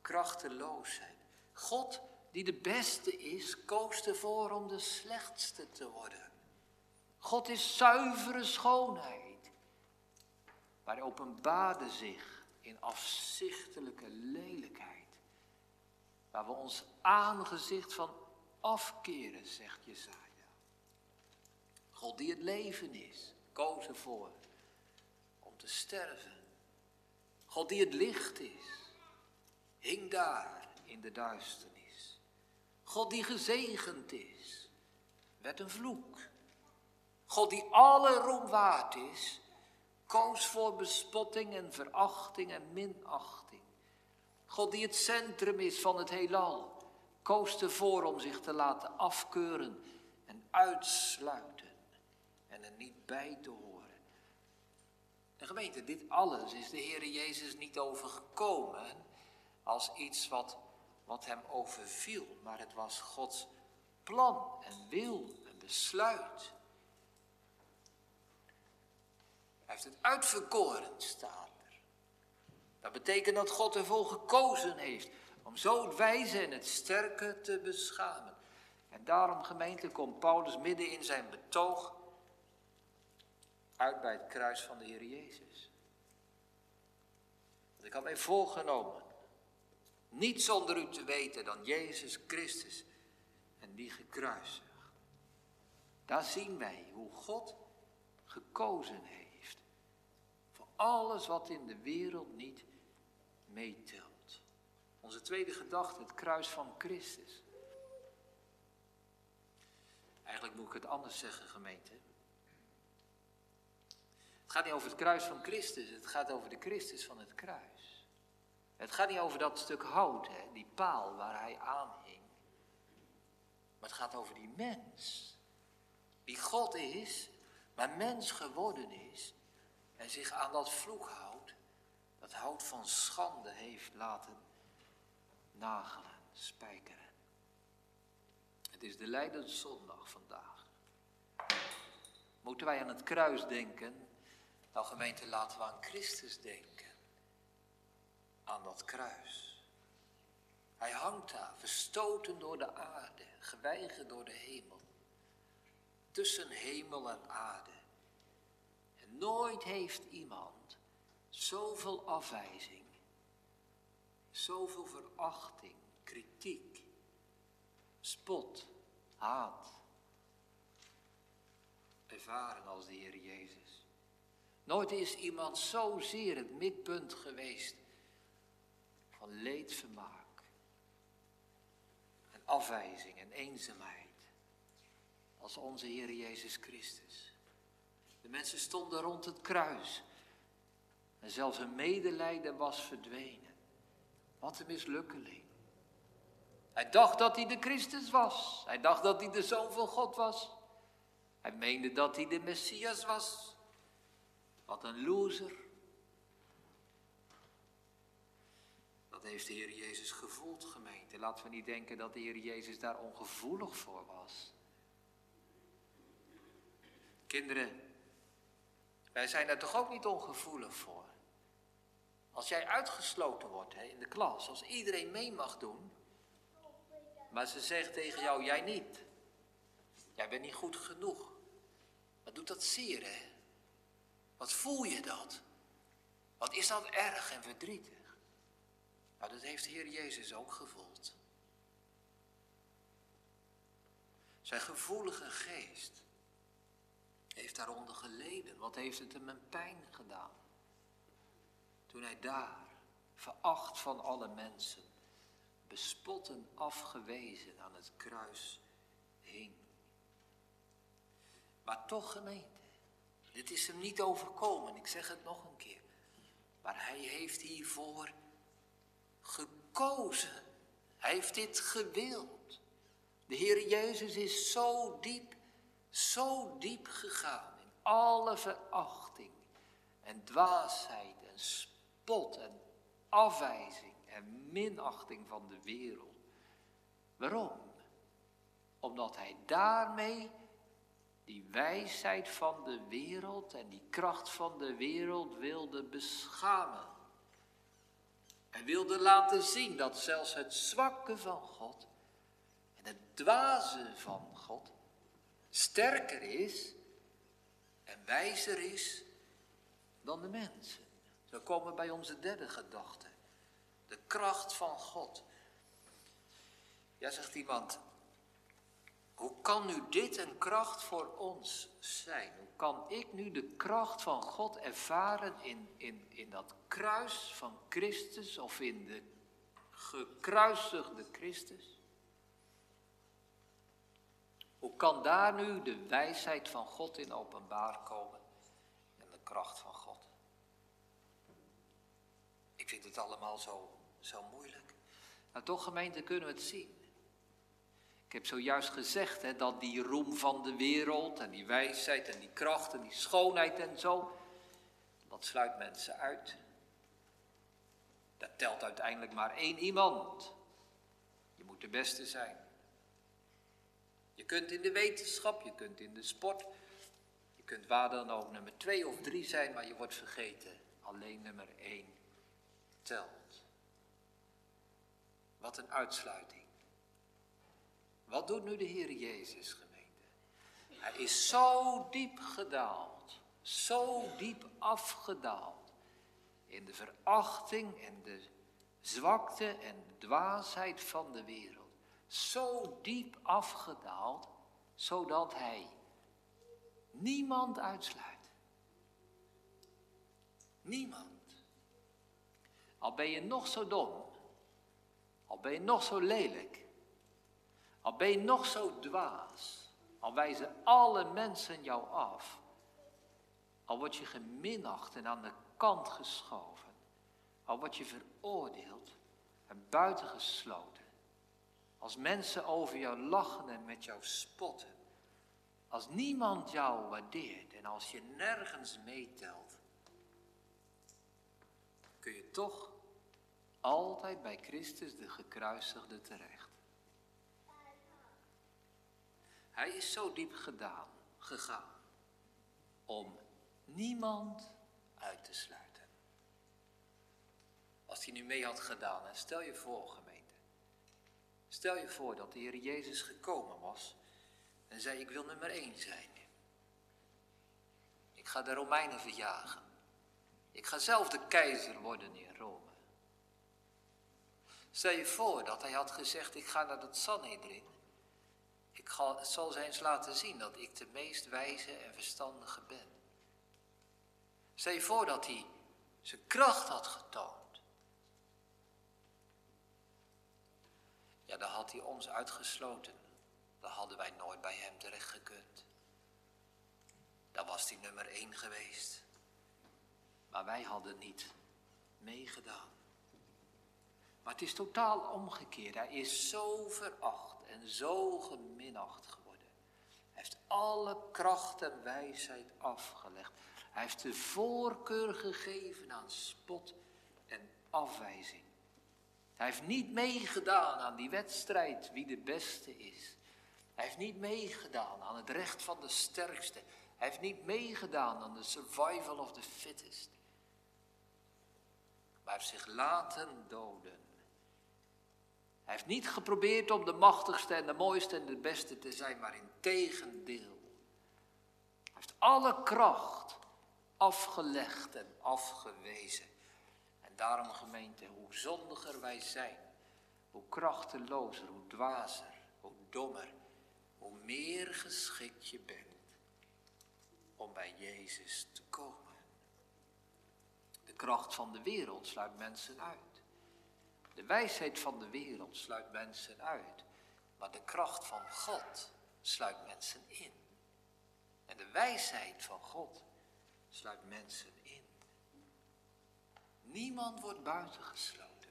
krachteloosheid. 0.00 1.16
God, 1.52 2.00
die 2.30 2.44
de 2.44 2.54
beste 2.54 3.16
is, 3.16 3.64
koos 3.64 4.06
ervoor 4.06 4.50
om 4.50 4.68
de 4.68 4.78
slechtste 4.78 5.70
te 5.70 5.88
worden. 5.88 6.30
God 7.18 7.48
is 7.48 7.76
zuivere 7.76 8.44
schoonheid. 8.44 9.50
Maar 10.84 11.00
openbaarde 11.00 11.90
zich 11.90 12.44
in 12.60 12.80
afzichtelijke 12.80 14.08
lelijkheid. 14.08 15.01
Waar 16.32 16.46
we 16.46 16.52
ons 16.52 16.84
aangezicht 17.00 17.94
van 17.94 18.10
afkeren, 18.60 19.46
zegt 19.46 19.84
Jesaja. 19.84 20.16
God 21.90 22.18
die 22.18 22.30
het 22.30 22.42
leven 22.42 22.94
is, 22.94 23.34
koos 23.52 23.86
ervoor 23.86 24.30
om 25.38 25.56
te 25.56 25.68
sterven. 25.68 26.40
God 27.44 27.68
die 27.68 27.80
het 27.80 27.94
licht 27.94 28.40
is, 28.40 28.92
hing 29.78 30.10
daar 30.10 30.68
in 30.84 31.00
de 31.00 31.12
duisternis. 31.12 32.20
God 32.82 33.10
die 33.10 33.24
gezegend 33.24 34.12
is, 34.12 34.68
werd 35.38 35.60
een 35.60 35.70
vloek. 35.70 36.18
God 37.26 37.50
die 37.50 37.62
alle 37.70 38.14
roem 38.14 38.46
waard 38.46 38.94
is, 38.94 39.40
koos 40.06 40.46
voor 40.46 40.76
bespotting 40.76 41.54
en 41.54 41.72
verachting 41.72 42.52
en 42.52 42.72
minachting. 42.72 43.41
God 44.52 44.70
die 44.70 44.82
het 44.82 44.96
centrum 44.96 45.60
is 45.60 45.80
van 45.80 45.98
het 45.98 46.10
heelal, 46.10 46.76
koos 47.22 47.62
ervoor 47.62 48.02
om 48.02 48.18
zich 48.18 48.40
te 48.40 48.52
laten 48.52 48.98
afkeuren 48.98 49.84
en 50.24 50.44
uitsluiten 50.50 51.70
en 52.48 52.64
er 52.64 52.72
niet 52.76 53.06
bij 53.06 53.38
te 53.42 53.50
horen. 53.50 54.00
En 55.36 55.46
gemeente, 55.46 55.84
dit 55.84 56.08
alles 56.08 56.52
is 56.52 56.70
de 56.70 56.76
Heer 56.76 57.06
Jezus 57.06 57.56
niet 57.56 57.78
overgekomen 57.78 59.04
als 59.62 59.92
iets 59.94 60.28
wat, 60.28 60.58
wat 61.04 61.24
hem 61.24 61.40
overviel, 61.48 62.26
maar 62.42 62.58
het 62.58 62.74
was 62.74 63.00
Gods 63.00 63.46
plan 64.02 64.62
en 64.64 64.88
wil 64.88 65.34
en 65.44 65.58
besluit. 65.58 66.52
Hij 69.64 69.74
heeft 69.74 69.84
het 69.84 69.98
uitverkoren, 70.00 70.92
staat 70.96 71.46
er. 71.46 71.51
Dat 72.82 72.92
betekent 72.92 73.36
dat 73.36 73.50
God 73.50 73.76
ervoor 73.76 74.06
gekozen 74.06 74.76
heeft 74.76 75.08
om 75.42 75.56
zo 75.56 75.86
het 75.86 75.96
wijze 75.96 76.38
en 76.38 76.50
het 76.50 76.66
sterke 76.66 77.40
te 77.40 77.58
beschamen. 77.58 78.36
En 78.88 79.04
daarom, 79.04 79.42
gemeente, 79.42 79.88
komt 79.88 80.18
Paulus 80.18 80.58
midden 80.58 80.90
in 80.90 81.04
zijn 81.04 81.30
betoog 81.30 81.94
uit 83.76 84.00
bij 84.00 84.12
het 84.12 84.26
kruis 84.26 84.62
van 84.62 84.78
de 84.78 84.84
Heer 84.84 85.04
Jezus. 85.04 85.70
Want 87.74 87.86
ik 87.86 87.92
had 87.92 88.02
mij 88.02 88.16
voorgenomen 88.16 89.02
niet 90.08 90.42
zonder 90.42 90.76
u 90.76 90.88
te 90.88 91.04
weten 91.04 91.44
dan 91.44 91.64
Jezus 91.64 92.18
Christus 92.26 92.84
en 93.58 93.74
die 93.74 93.90
gekruisigd. 93.90 94.62
Daar 96.04 96.24
zien 96.24 96.58
wij 96.58 96.88
hoe 96.92 97.12
God 97.12 97.54
gekozen 98.24 99.02
heeft 99.04 99.22
alles 100.82 101.26
wat 101.26 101.50
in 101.50 101.66
de 101.66 101.76
wereld 101.82 102.36
niet 102.36 102.64
meetelt. 103.52 104.42
Onze 105.00 105.20
tweede 105.20 105.52
gedachte, 105.52 106.02
het 106.02 106.14
kruis 106.14 106.48
van 106.48 106.74
Christus. 106.78 107.42
Eigenlijk 110.22 110.56
moet 110.56 110.66
ik 110.66 110.72
het 110.72 110.86
anders 110.86 111.18
zeggen, 111.18 111.48
gemeente. 111.48 111.92
Het 114.42 114.60
gaat 114.60 114.64
niet 114.64 114.72
over 114.72 114.88
het 114.88 114.98
kruis 114.98 115.24
van 115.24 115.42
Christus, 115.42 115.90
het 115.90 116.06
gaat 116.06 116.30
over 116.30 116.50
de 116.50 116.58
Christus 116.60 117.06
van 117.06 117.18
het 117.18 117.34
kruis. 117.34 118.06
Het 118.76 118.92
gaat 118.92 119.08
niet 119.08 119.18
over 119.18 119.38
dat 119.38 119.58
stuk 119.58 119.82
hout, 119.82 120.28
hè, 120.28 120.52
die 120.52 120.66
paal 120.74 121.16
waar 121.16 121.40
hij 121.40 121.58
aan 121.58 121.94
hing. 122.04 122.22
Maar 123.78 123.88
het 123.88 123.98
gaat 123.98 124.14
over 124.14 124.34
die 124.34 124.48
mens. 124.56 125.36
Die 126.24 126.40
God 126.40 126.74
is, 126.74 127.30
maar 127.74 127.90
mens 127.90 128.30
geworden 128.30 128.90
is 128.90 129.34
en 129.96 130.10
zich 130.10 130.30
aan 130.30 130.52
dat 130.52 130.72
vloekhout, 130.72 131.31
dat 132.32 132.40
hout 132.40 132.62
van 132.62 132.86
schande 132.86 133.50
heeft 133.50 133.94
laten 133.94 134.36
nagelen, 135.52 136.18
spijkeren. 136.32 137.10
Het 138.70 138.82
is 138.82 138.96
de 138.96 139.06
Lijdenszondag 139.06 140.10
vandaag. 140.10 140.66
Moeten 142.40 142.66
wij 142.66 142.80
aan 142.80 142.88
het 142.88 143.02
kruis 143.02 143.46
denken? 143.46 144.08
Nou 144.72 144.86
gemeente, 144.86 145.26
laten 145.26 145.58
we 145.58 145.64
aan 145.64 145.82
Christus 145.82 146.40
denken. 146.40 146.90
Aan 148.44 148.62
dat 148.62 148.84
kruis. 148.84 149.64
Hij 150.76 150.90
hangt 150.90 151.32
daar, 151.32 151.54
verstoten 151.56 152.38
door 152.38 152.58
de 152.58 152.74
aarde, 152.74 153.26
geweigerd 153.38 154.08
door 154.08 154.24
de 154.24 154.32
hemel. 154.32 154.80
Tussen 156.10 156.48
hemel 156.48 157.10
en 157.10 157.28
aarde. 157.28 157.70
En 158.96 159.18
nooit 159.18 159.62
heeft 159.62 160.02
iemand 160.10 160.61
zoveel 161.32 162.06
afwijzing, 162.06 162.84
zoveel 164.30 164.86
verachting, 164.86 165.74
kritiek, 166.04 166.82
spot, 168.00 168.66
haat 169.16 169.80
ervaren 172.06 172.66
als 172.66 172.86
de 172.86 172.94
Heer 172.94 173.16
Jezus. 173.16 173.86
Nooit 174.64 174.90
is 174.90 175.14
iemand 175.14 175.58
zozeer 175.58 176.36
het 176.36 176.50
midpunt 176.50 177.14
geweest 177.14 177.74
van 179.10 179.32
leedvermaak 179.32 180.42
en 182.30 182.40
afwijzing 182.44 183.18
en 183.18 183.32
eenzaamheid 183.32 184.10
als 185.38 185.56
onze 185.56 185.86
Heer 185.86 186.12
Jezus 186.12 186.56
Christus. 186.56 187.34
De 188.20 188.28
mensen 188.28 188.58
stonden 188.58 189.00
rond 189.00 189.24
het 189.24 189.40
kruis 189.40 190.02
en 191.22 191.30
zelfs 191.30 191.58
hun 191.58 191.74
medelijden 191.74 192.56
was 192.56 192.82
verdwenen. 192.82 193.54
Wat 194.38 194.58
een 194.58 194.66
mislukkeling. 194.66 195.42
Hij 196.72 196.90
dacht 196.90 197.18
dat 197.18 197.36
hij 197.36 197.46
de 197.46 197.56
Christus 197.60 198.10
was. 198.10 198.62
Hij 198.66 198.80
dacht 198.80 199.02
dat 199.02 199.20
hij 199.20 199.30
de 199.30 199.42
Zoon 199.42 199.72
van 199.72 199.86
God 199.86 200.16
was. 200.16 200.50
Hij 201.40 201.52
meende 201.52 201.92
dat 201.92 202.16
hij 202.16 202.26
de 202.26 202.40
Messias 202.40 203.04
was. 203.04 203.56
Wat 204.64 204.84
een 204.84 205.04
loser. 205.04 205.52
Dat 209.08 209.22
heeft 209.22 209.46
de 209.46 209.52
Heer 209.52 209.72
Jezus 209.72 210.12
gevoeld, 210.12 210.64
gemeente. 210.64 211.18
Laten 211.18 211.44
we 211.44 211.50
niet 211.50 211.66
denken 211.66 211.96
dat 211.96 212.12
de 212.12 212.20
Heer 212.20 212.36
Jezus 212.36 212.78
daar 212.78 212.98
ongevoelig 212.98 213.76
voor 213.76 214.06
was. 214.06 214.54
Kinderen, 217.26 217.80
wij 219.12 219.26
zijn 219.26 219.46
daar 219.46 219.58
toch 219.58 219.76
ook 219.76 219.88
niet 219.88 220.06
ongevoelig 220.06 220.74
voor? 220.74 221.11
Als 222.32 222.48
jij 222.48 222.66
uitgesloten 222.66 223.48
wordt 223.48 223.74
hè, 223.74 223.82
in 223.82 223.98
de 223.98 224.08
klas, 224.08 224.48
als 224.48 224.62
iedereen 224.62 225.10
mee 225.10 225.32
mag 225.32 225.58
doen, 225.58 225.92
maar 227.30 227.46
ze 227.46 227.60
zegt 227.60 227.92
tegen 227.92 228.22
jou, 228.22 228.44
jij 228.44 228.60
niet. 228.60 229.00
Jij 230.14 230.28
bent 230.28 230.42
niet 230.42 230.54
goed 230.54 230.76
genoeg. 230.76 231.32
Wat 232.24 232.34
doet 232.34 232.46
dat 232.46 232.62
zeer, 232.62 233.02
hè? 233.02 233.32
Wat 234.36 234.52
voel 234.52 234.82
je 234.82 235.00
dat? 235.00 235.40
Wat 236.38 236.54
is 236.54 236.66
dat 236.66 236.86
erg 236.86 237.32
en 237.32 237.42
verdrietig? 237.42 238.16
Nou, 239.18 239.32
dat 239.32 239.42
heeft 239.42 239.64
de 239.64 239.70
Heer 239.70 239.88
Jezus 239.88 240.34
ook 240.34 240.52
gevoeld. 240.52 241.14
Zijn 244.40 244.60
gevoelige 244.60 245.30
geest 245.30 246.02
heeft 247.34 247.56
daaronder 247.56 247.94
geleden. 247.94 248.56
Wat 248.56 248.74
heeft 248.74 248.98
het 248.98 249.12
hem 249.12 249.28
een 249.28 249.48
pijn 249.48 249.86
gedaan? 249.90 250.30
Toen 251.92 252.02
hij 252.02 252.18
daar, 252.18 252.58
veracht 253.14 253.80
van 253.80 254.00
alle 254.00 254.28
mensen, 254.28 254.82
bespotten 255.66 256.48
afgewezen 256.54 257.60
aan 257.60 257.74
het 257.74 257.92
kruis 257.96 258.60
hing. 259.22 259.54
Maar 261.64 261.86
toch 261.86 262.12
gemeente, 262.12 262.48
dit 263.30 263.50
is 263.50 263.66
hem 263.66 263.78
niet 263.78 264.00
overkomen, 264.00 264.76
ik 264.76 264.86
zeg 264.86 265.08
het 265.08 265.24
nog 265.24 265.44
een 265.44 265.56
keer. 265.56 265.80
Maar 266.62 266.86
hij 266.86 266.98
heeft 266.98 267.40
hiervoor 267.40 268.12
gekozen. 269.20 270.42
Hij 270.98 271.12
heeft 271.12 271.34
dit 271.34 271.60
gewild. 271.60 272.60
De 273.26 273.34
Heer 273.34 273.68
Jezus 273.68 274.16
is 274.16 274.52
zo 274.52 274.98
diep, 275.00 275.36
zo 275.90 276.58
diep 276.58 276.86
gegaan 276.86 277.60
in 277.60 277.70
alle 277.82 278.36
verachting 278.36 279.32
en 280.00 280.24
dwaasheid 280.24 281.22
en 281.22 281.38
spot 282.02 282.36
en 282.38 282.60
afwijzing 283.08 283.94
en 284.06 284.50
minachting 284.52 285.28
van 285.28 285.48
de 285.48 285.62
wereld. 285.62 286.30
Waarom? 287.16 287.60
Omdat 288.80 289.16
hij 289.16 289.36
daarmee 289.46 290.30
die 291.24 291.48
wijsheid 291.50 292.28
van 292.28 292.64
de 292.64 292.80
wereld 292.88 293.54
en 293.54 293.68
die 293.68 293.82
kracht 293.90 294.30
van 294.30 294.58
de 294.58 294.74
wereld 294.76 295.36
wilde 295.36 295.82
beschamen. 295.82 296.86
En 298.50 298.64
wilde 298.64 299.00
laten 299.00 299.42
zien 299.42 299.76
dat 299.76 299.98
zelfs 299.98 300.34
het 300.34 300.54
zwakke 300.54 301.16
van 301.16 301.42
God 301.42 301.88
en 302.74 302.84
het 302.84 303.16
dwaze 303.16 303.92
van 303.94 304.36
God 304.36 304.72
sterker 305.50 306.22
is 306.22 306.74
en 307.84 308.04
wijzer 308.04 308.58
is 308.72 309.04
dan 310.00 310.20
de 310.20 310.28
mensen. 310.28 310.91
Zo 311.32 311.40
komen 311.40 311.68
we 311.68 311.74
bij 311.74 311.90
onze 311.90 312.18
derde 312.18 312.48
gedachte. 312.48 313.06
De 313.86 313.98
kracht 314.06 314.54
van 314.54 314.78
God. 314.78 315.24
Ja, 316.98 317.10
zegt 317.10 317.34
iemand, 317.34 317.78
hoe 319.14 319.40
kan 319.40 319.66
nu 319.66 319.88
dit 319.90 320.16
een 320.16 320.38
kracht 320.38 320.82
voor 320.82 321.16
ons 321.16 321.68
zijn? 321.80 322.32
Hoe 322.38 322.48
kan 322.56 322.90
ik 322.90 323.12
nu 323.12 323.30
de 323.30 323.54
kracht 323.56 324.02
van 324.02 324.22
God 324.22 324.58
ervaren 324.58 325.40
in, 325.40 325.74
in, 325.76 326.06
in 326.08 326.30
dat 326.30 326.54
kruis 326.68 327.34
van 327.34 327.58
Christus 327.68 328.38
of 328.38 328.60
in 328.60 328.86
de 328.86 329.02
gekruisigde 329.70 331.06
Christus? 331.12 331.80
Hoe 334.58 334.76
kan 334.76 335.02
daar 335.02 335.34
nu 335.34 335.62
de 335.62 335.86
wijsheid 335.86 336.48
van 336.48 336.66
God 336.66 336.98
in 336.98 337.12
openbaar 337.12 337.82
komen 337.82 338.20
en 338.96 339.10
de 339.10 339.20
kracht 339.22 339.58
van 339.58 339.74
God? 339.74 339.91
Vind 342.72 342.84
het 342.84 342.98
allemaal 342.98 343.38
zo, 343.38 343.78
zo 344.00 344.22
moeilijk. 344.22 344.74
Maar 345.32 345.42
toch 345.42 345.64
gemeente 345.64 346.02
kunnen 346.02 346.26
we 346.26 346.32
het 346.32 346.42
zien. 346.42 346.76
Ik 348.06 348.12
heb 348.12 348.26
zojuist 348.26 348.68
gezegd 348.68 349.22
hè, 349.22 349.36
dat 349.36 349.60
die 349.60 349.82
roem 349.82 350.16
van 350.16 350.42
de 350.42 350.56
wereld 350.56 351.18
en 351.18 351.30
die 351.30 351.46
wijsheid 351.46 352.08
en 352.08 352.20
die 352.20 352.32
kracht 352.32 352.72
en 352.72 352.82
die 352.82 352.92
schoonheid 352.92 353.58
en 353.58 353.78
zo, 353.78 354.18
dat 355.08 355.24
sluit 355.24 355.58
mensen 355.58 355.96
uit. 355.96 356.36
Dat 358.16 358.30
telt 358.36 358.62
uiteindelijk 358.62 359.12
maar 359.12 359.36
één 359.36 359.58
iemand. 359.58 360.32
Je 361.34 361.44
moet 361.44 361.60
de 361.60 361.68
beste 361.68 362.06
zijn. 362.06 362.36
Je 364.14 364.24
kunt 364.24 364.50
in 364.50 364.62
de 364.62 364.72
wetenschap, 364.72 365.42
je 365.42 365.54
kunt 365.54 365.80
in 365.80 365.94
de 365.94 366.02
sport, 366.02 366.44
je 367.36 367.42
kunt 367.42 367.66
waar 367.66 367.90
dan 367.90 368.10
ook 368.10 368.30
nummer 368.30 368.52
twee 368.56 368.88
of 368.88 369.00
drie 369.00 369.24
zijn, 369.24 369.52
maar 369.52 369.66
je 369.66 369.74
wordt 369.74 369.94
vergeten. 369.94 370.60
Alleen 370.80 371.22
nummer 371.22 371.48
één 371.58 372.00
telt. 372.82 373.42
Wat 375.38 375.58
een 375.58 375.70
uitsluiting. 375.70 376.42
Wat 378.04 378.26
doet 378.26 378.44
nu 378.44 378.56
de 378.56 378.64
Heer 378.64 378.92
Jezus, 378.92 379.52
gemeente? 379.52 380.02
Hij 380.68 380.92
is 380.92 381.28
zo 381.28 381.86
diep 381.90 382.18
gedaald, 382.18 383.20
zo 383.40 384.16
diep 384.16 384.48
afgedaald 384.58 385.72
in 386.46 386.64
de 386.64 386.74
verachting 386.74 387.84
en 387.84 388.02
de 388.02 388.28
zwakte 388.80 389.46
en 389.46 389.84
de 389.86 389.98
dwaasheid 389.98 390.80
van 390.80 391.12
de 391.12 391.24
wereld. 391.24 391.70
Zo 392.06 392.78
diep 392.82 393.18
afgedaald, 393.22 394.28
zodat 394.74 395.34
hij 395.34 395.66
niemand 396.90 397.58
uitsluit. 397.58 398.30
Niemand. 400.60 401.21
Al 402.82 402.94
ben 402.94 403.10
je 403.10 403.20
nog 403.20 403.46
zo 403.46 403.66
dom, 403.66 404.04
al 405.26 405.38
ben 405.38 405.52
je 405.52 405.60
nog 405.60 405.82
zo 405.82 405.98
lelijk, 405.98 406.64
al 407.80 407.96
ben 407.96 408.08
je 408.08 408.18
nog 408.18 408.46
zo 408.46 408.78
dwaas, 408.78 409.72
al 409.98 410.14
wijzen 410.14 410.56
alle 410.64 411.04
mensen 411.12 411.62
jou 411.62 411.88
af, 411.88 412.40
al 413.64 413.78
word 413.78 413.96
je 413.96 414.06
geminacht 414.06 414.94
en 414.96 415.06
aan 415.06 415.22
de 415.22 415.32
kant 415.56 415.88
geschoven, 415.88 416.74
al 417.44 417.58
word 417.58 417.76
je 417.76 417.84
veroordeeld 417.84 418.96
en 419.46 419.66
buitengesloten, 419.68 420.84
als 421.78 421.96
mensen 421.96 422.44
over 422.44 422.76
jou 422.76 422.98
lachen 422.98 423.48
en 423.48 423.64
met 423.64 423.84
jou 423.84 423.98
spotten, 424.04 424.76
als 425.68 425.88
niemand 425.88 426.50
jou 426.50 426.88
waardeert 426.88 427.54
en 427.54 427.64
als 427.64 427.90
je 427.90 428.02
nergens 428.02 428.78
meetelt, 428.84 429.58
kun 431.98 432.12
je 432.12 432.30
toch 432.30 432.71
altijd 433.62 434.22
bij 434.22 434.38
Christus 434.42 434.96
de 434.96 435.08
gekruisigde 435.08 436.00
terecht. 436.00 436.50
Hij 439.50 439.70
is 439.70 439.92
zo 439.92 440.12
diep 440.12 440.32
gedaan, 440.32 440.88
gegaan 441.18 441.72
om 442.84 443.18
niemand 443.64 444.50
uit 444.94 445.24
te 445.24 445.34
sluiten. 445.34 445.88
Als 447.86 448.04
hij 448.04 448.14
nu 448.14 448.24
mee 448.24 448.44
had 448.44 448.60
gedaan, 448.60 449.06
en 449.06 449.16
stel 449.16 449.42
je 449.42 449.54
voor 449.54 449.88
gemeente, 449.88 450.34
stel 451.48 451.76
je 451.76 451.88
voor 451.88 452.16
dat 452.16 452.32
de 452.32 452.38
Heer 452.38 452.56
Jezus 452.56 453.02
gekomen 453.02 453.60
was 453.60 453.96
en 454.68 454.80
zei 454.80 454.98
ik 454.98 455.10
wil 455.10 455.24
nummer 455.24 455.50
één 455.50 455.78
zijn. 455.78 456.10
Ik 458.14 458.28
ga 458.28 458.42
de 458.42 458.54
Romeinen 458.54 459.00
verjagen. 459.00 459.62
Ik 460.52 460.66
ga 460.66 460.78
zelf 460.78 461.08
de 461.08 461.26
keizer 461.28 461.80
worden 461.80 462.14
in 462.14 462.36
Rome. 462.36 462.61
Stel 464.74 464.92
je 464.92 465.06
voor 465.06 465.44
dat 465.44 465.62
hij 465.62 465.72
had 465.72 465.90
gezegd, 465.90 466.34
ik 466.34 466.46
ga 466.46 466.62
naar 466.62 466.80
dat 466.80 466.96
Sanhedrin. 466.96 467.64
Ik 468.72 468.88
ga, 468.88 469.24
zal 469.24 469.52
ze 469.52 469.60
eens 469.60 469.80
laten 469.80 470.14
zien 470.14 470.38
dat 470.38 470.58
ik 470.58 470.76
de 470.76 470.86
meest 470.86 471.28
wijze 471.28 471.72
en 471.72 471.94
verstandige 471.94 472.60
ben. 472.60 472.86
Stel 474.54 474.72
je 474.72 474.80
voor 474.80 475.06
dat 475.06 475.26
hij 475.26 475.46
zijn 476.00 476.26
kracht 476.26 476.68
had 476.68 476.86
getoond. 476.86 477.60
Ja, 481.24 481.36
dan 481.36 481.50
had 481.50 481.72
hij 481.72 481.80
ons 481.80 482.08
uitgesloten. 482.08 482.94
Dan 483.60 483.70
hadden 483.70 483.96
wij 483.96 484.10
nooit 484.10 484.40
bij 484.40 484.56
hem 484.56 484.78
terecht 484.78 485.08
gekund. 485.08 485.64
Dan 487.32 487.46
was 487.46 487.68
hij 487.68 487.78
nummer 487.78 488.08
één 488.08 488.34
geweest. 488.34 489.04
Maar 490.28 490.44
wij 490.44 490.62
hadden 490.62 490.98
niet 490.98 491.34
meegedaan. 491.98 492.71
Maar 494.22 494.32
het 494.32 494.42
is 494.42 494.54
totaal 494.54 495.00
omgekeerd. 495.00 495.74
Hij 495.74 495.92
is 495.92 496.28
zo 496.28 496.68
veracht 496.68 497.42
en 497.46 497.68
zo 497.68 498.20
geminacht 498.20 499.06
geworden. 499.06 499.46
Hij 500.12 500.22
heeft 500.22 500.36
alle 500.46 500.96
kracht 501.10 501.62
en 501.62 501.82
wijsheid 501.82 502.52
afgelegd. 502.58 503.32
Hij 503.70 503.82
heeft 503.82 504.02
de 504.02 504.14
voorkeur 504.14 505.14
gegeven 505.14 505.92
aan 505.92 506.10
spot 506.10 506.74
en 507.26 507.50
afwijzing. 507.70 508.42
Hij 509.36 509.46
heeft 509.46 509.66
niet 509.66 509.92
meegedaan 509.92 510.78
aan 510.78 510.96
die 510.96 511.10
wedstrijd 511.10 511.92
wie 511.92 512.06
de 512.06 512.16
beste 512.16 512.78
is. 512.78 513.16
Hij 513.74 513.84
heeft 513.84 513.98
niet 513.98 514.16
meegedaan 514.16 515.02
aan 515.02 515.16
het 515.16 515.30
recht 515.30 515.62
van 515.62 515.80
de 515.80 515.88
sterkste. 515.88 516.62
Hij 516.96 517.08
heeft 517.08 517.20
niet 517.20 517.44
meegedaan 517.44 518.22
aan 518.22 518.34
de 518.34 518.42
survival 518.42 519.18
of 519.18 519.32
the 519.32 519.42
fittest. 519.42 520.10
Maar 522.24 522.34
heeft 522.34 522.48
zich 522.48 522.66
laten 522.66 523.44
doden. 523.48 524.11
Hij 525.72 525.80
heeft 525.80 525.92
niet 525.92 526.10
geprobeerd 526.10 526.70
om 526.70 526.84
de 526.84 526.92
machtigste 526.92 527.54
en 527.54 527.66
de 527.66 527.72
mooiste 527.72 528.16
en 528.16 528.26
de 528.26 528.36
beste 528.36 528.78
te 528.78 528.92
zijn, 528.92 529.18
maar 529.18 529.34
in 529.34 529.50
tegendeel. 529.60 530.60
Hij 531.82 531.92
heeft 531.94 532.14
alle 532.18 532.62
kracht 532.62 533.38
afgelegd 533.96 534.94
en 534.94 535.16
afgewezen. 535.20 536.26
En 537.00 537.12
daarom 537.16 537.50
gemeente, 537.50 538.06
hoe 538.06 538.34
zondiger 538.34 539.00
wij 539.00 539.20
zijn, 539.20 539.56
hoe 540.30 540.48
krachtelozer, 540.48 541.46
hoe 541.46 541.66
dwazer, 541.66 542.34
hoe 542.60 542.72
dommer, 542.90 543.34
hoe 543.98 544.18
meer 544.24 544.74
geschikt 544.74 545.48
je 545.48 545.60
bent 545.60 546.08
om 547.36 547.52
bij 547.52 547.74
Jezus 547.78 548.46
te 548.52 548.62
komen. 548.70 549.16
De 550.84 550.94
kracht 550.94 551.34
van 551.34 551.52
de 551.52 551.62
wereld 551.62 552.06
sluit 552.06 552.36
mensen 552.36 552.80
uit. 552.80 553.11
De 554.14 554.24
wijsheid 554.24 554.78
van 554.78 554.98
de 554.98 555.10
wereld 555.10 555.56
sluit 555.56 555.92
mensen 555.92 556.42
uit. 556.42 556.84
Maar 557.36 557.50
de 557.50 557.64
kracht 557.64 558.06
van 558.06 558.30
God 558.30 558.92
sluit 559.20 559.66
mensen 559.66 560.00
in. 560.06 560.32
En 561.46 561.56
de 561.56 561.70
wijsheid 561.70 562.44
van 562.44 562.60
God 562.60 563.04
sluit 563.68 564.08
mensen 564.08 564.52
in. 564.62 564.82
Niemand 566.60 567.20
wordt 567.20 567.42
buitengesloten. 567.42 568.50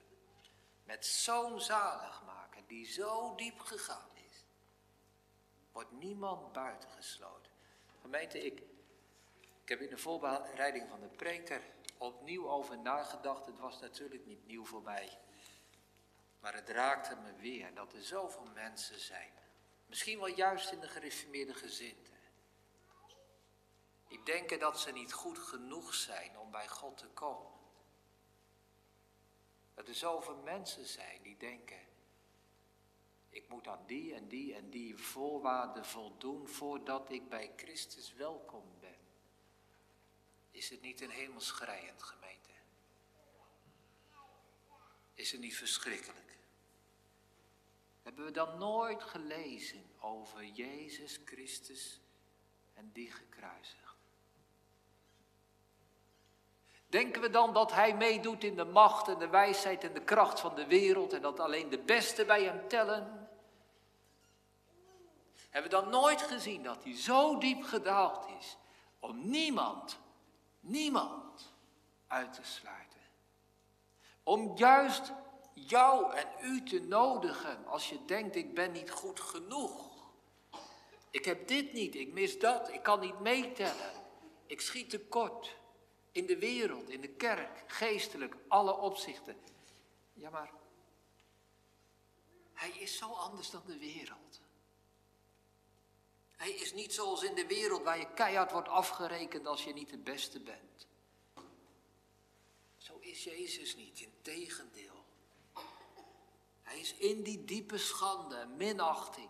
Met 0.84 1.06
zo'n 1.06 1.62
zaligmaker 1.62 2.67
die 2.67 2.86
zo 2.86 3.36
diep 3.36 3.60
gegaan 3.60 4.10
is, 4.13 4.45
wordt 5.71 5.91
niemand 5.91 6.52
buitengesloten. 6.52 7.52
Gemeente, 8.02 8.45
ik, 8.45 8.60
ik 9.39 9.69
heb 9.69 9.80
in 9.82 9.89
de 9.89 9.97
voorbereiding 9.97 10.89
van 10.89 11.00
de 11.00 11.08
preker 11.08 11.62
opnieuw 11.97 12.50
over 12.50 12.78
nagedacht. 12.78 13.45
Het 13.45 13.60
was 13.60 13.80
natuurlijk 13.80 14.26
niet 14.26 14.45
nieuw 14.45 14.65
voor 14.65 14.82
mij. 14.82 15.19
Maar 16.41 16.54
het 16.54 16.69
raakte 16.69 17.15
me 17.15 17.36
weer 17.36 17.73
dat 17.73 17.93
er 17.93 18.04
zoveel 18.04 18.45
mensen 18.54 18.99
zijn. 18.99 19.32
Misschien 19.86 20.19
wel 20.19 20.27
juist 20.27 20.71
in 20.71 20.80
de 20.80 20.88
gereformeerde 20.88 21.54
gezinten. 21.54 22.13
Die 24.08 24.23
denken 24.23 24.60
dat 24.60 24.80
ze 24.80 24.91
niet 24.91 25.13
goed 25.13 25.38
genoeg 25.38 25.93
zijn 25.93 26.38
om 26.38 26.51
bij 26.51 26.67
God 26.67 26.97
te 26.97 27.08
komen. 27.08 27.51
Dat 29.73 29.88
er 29.88 29.95
zoveel 29.95 30.38
mensen 30.38 30.86
zijn 30.86 31.21
die 31.21 31.38
denken, 31.38 31.80
ik 33.30 33.49
moet 33.49 33.67
aan 33.67 33.86
die 33.86 34.13
en 34.13 34.27
die 34.27 34.56
en 34.56 34.69
die 34.69 34.97
voorwaarden 34.97 35.86
voldoen 35.86 36.47
voordat 36.47 37.10
ik 37.10 37.30
bij 37.30 37.54
Christus 37.56 38.13
welkom 38.13 38.80
ben. 38.80 38.97
Is 40.51 40.69
het 40.69 40.82
niet 40.82 41.01
een 41.01 41.10
hemelschrijend 41.10 42.04
gemeente? 42.04 42.51
Is 45.13 45.32
het 45.32 45.41
niet 45.41 45.56
verschrikkelijk? 45.56 46.20
Hebben 48.02 48.26
we 48.26 48.32
dan 48.32 48.58
nooit 48.58 49.04
gelezen 49.04 49.84
over 50.00 50.44
Jezus 50.46 51.20
Christus 51.26 52.02
en 52.74 52.92
die 52.94 53.12
gekruisigd? 53.12 53.92
Denken 56.88 57.22
we 57.22 57.30
dan 57.30 57.54
dat 57.54 57.72
hij 57.72 57.96
meedoet 57.96 58.44
in 58.44 58.56
de 58.56 58.66
macht 58.66 59.08
en 59.08 59.20
de 59.20 59.28
wijsheid 59.28 59.84
en 59.84 59.94
de 59.94 60.04
kracht 60.04 60.40
van 60.40 60.56
de 60.56 60.66
wereld 60.66 61.14
en 61.14 61.22
dat 61.22 61.40
alleen 61.40 61.70
de 61.70 61.80
beste 61.80 62.26
bij 62.26 62.44
hem 62.44 62.68
tellen? 62.68 63.30
Hebben 65.50 65.72
we 65.72 65.78
dan 65.78 65.90
nooit 65.90 66.22
gezien 66.22 66.64
dat 66.64 66.84
hij 66.84 66.96
zo 66.96 67.38
diep 67.38 67.64
gedaald 67.64 68.28
is 68.40 68.58
om 69.00 69.30
niemand, 69.30 70.00
niemand 70.60 71.54
uit 72.08 72.34
te 72.34 72.44
sluiten? 72.44 73.02
Om 74.24 74.58
juist 74.58 75.12
jou 75.71 76.13
en 76.13 76.27
u 76.41 76.63
te 76.63 76.79
nodigen 76.79 77.65
als 77.65 77.89
je 77.89 78.05
denkt 78.05 78.36
ik 78.36 78.53
ben 78.53 78.71
niet 78.71 78.91
goed 78.91 79.19
genoeg. 79.19 79.89
Ik 81.10 81.25
heb 81.25 81.47
dit 81.47 81.73
niet, 81.73 81.95
ik 81.95 82.13
mis 82.13 82.39
dat, 82.39 82.73
ik 82.73 82.84
kan 82.84 82.99
niet 82.99 83.19
meetellen. 83.19 83.91
Ik 84.45 84.62
schiet 84.62 84.89
tekort 84.89 85.55
in 86.12 86.25
de 86.25 86.38
wereld, 86.38 86.89
in 86.89 87.01
de 87.01 87.07
kerk, 87.07 87.63
geestelijk, 87.67 88.36
alle 88.47 88.77
opzichten. 88.77 89.36
Ja, 90.13 90.29
maar 90.29 90.51
hij 92.53 92.69
is 92.69 92.97
zo 92.97 93.05
anders 93.05 93.49
dan 93.49 93.63
de 93.65 93.77
wereld. 93.77 94.41
Hij 96.31 96.51
is 96.51 96.73
niet 96.73 96.93
zoals 96.93 97.23
in 97.23 97.36
de 97.36 97.47
wereld 97.47 97.84
waar 97.84 97.99
je 97.99 98.13
keihard 98.13 98.51
wordt 98.51 98.67
afgerekend 98.67 99.47
als 99.47 99.63
je 99.63 99.73
niet 99.73 99.89
de 99.89 99.97
beste 99.97 100.39
bent. 100.39 100.88
Zo 102.77 102.97
is 102.99 103.23
Jezus 103.23 103.75
niet, 103.75 103.99
in 103.99 104.13
tegendeel. 104.21 104.90
Hij 106.71 106.79
is 106.79 106.93
in 106.93 107.23
die 107.23 107.45
diepe 107.45 107.77
schande 107.77 108.45
minachting, 108.45 109.29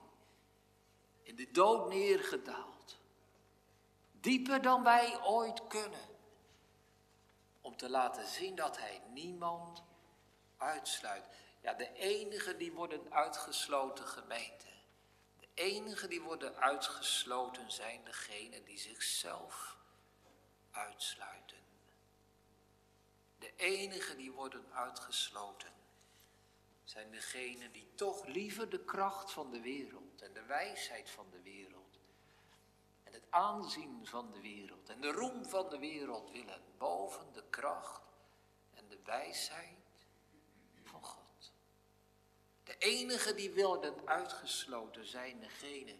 in 1.22 1.36
de 1.36 1.52
dood 1.52 1.90
neergedaald. 1.90 2.98
Dieper 4.12 4.62
dan 4.62 4.84
wij 4.84 5.24
ooit 5.24 5.68
kunnen 5.68 6.10
om 7.62 7.78
te 7.78 7.90
laten 7.90 8.28
zien 8.28 8.56
dat 8.56 8.78
hij 8.78 9.02
niemand 9.14 9.84
uitsluit. 10.58 11.26
Ja, 11.62 11.74
de 11.74 11.94
enige 11.94 12.58
die 12.58 12.72
worden 12.72 13.14
uitgesloten 13.14 14.08
gemeente. 14.08 14.68
De 15.40 15.48
enige 15.54 16.08
die 16.08 16.22
worden 16.22 16.56
uitgesloten 16.56 17.72
zijn 17.72 18.04
degenen 18.04 18.66
die 18.66 18.80
zichzelf 18.80 19.78
uitsluiten. 20.72 21.58
De 23.40 23.54
enige 23.56 24.16
die 24.16 24.32
worden 24.32 24.74
uitgesloten 24.74 25.71
zijn 26.92 27.12
degenen 27.12 27.72
die 27.72 27.88
toch 27.96 28.26
liever 28.26 28.70
de 28.70 28.84
kracht 28.84 29.32
van 29.32 29.52
de 29.52 29.62
wereld 29.62 30.22
en 30.22 30.34
de 30.34 30.44
wijsheid 30.44 31.10
van 31.10 31.30
de 31.30 31.42
wereld 31.42 31.82
het 33.14 33.32
aanzien 33.32 34.08
van 34.08 34.32
de 34.32 34.42
wereld 34.42 34.90
en 34.90 35.02
de 35.02 35.12
roem 35.12 35.46
van 35.46 35.70
de 35.70 35.80
wereld 35.80 36.32
willen 36.32 36.62
boven 36.78 37.34
de 37.34 37.44
kracht 37.50 38.02
en 38.74 38.88
de 38.88 39.00
wijsheid 39.04 40.06
van 40.84 41.04
God. 41.04 41.54
De 42.64 42.78
enige 42.78 43.34
die 43.34 43.52
willen 43.52 44.08
uitgesloten 44.08 45.06
zijn 45.06 45.40
degenen 45.40 46.00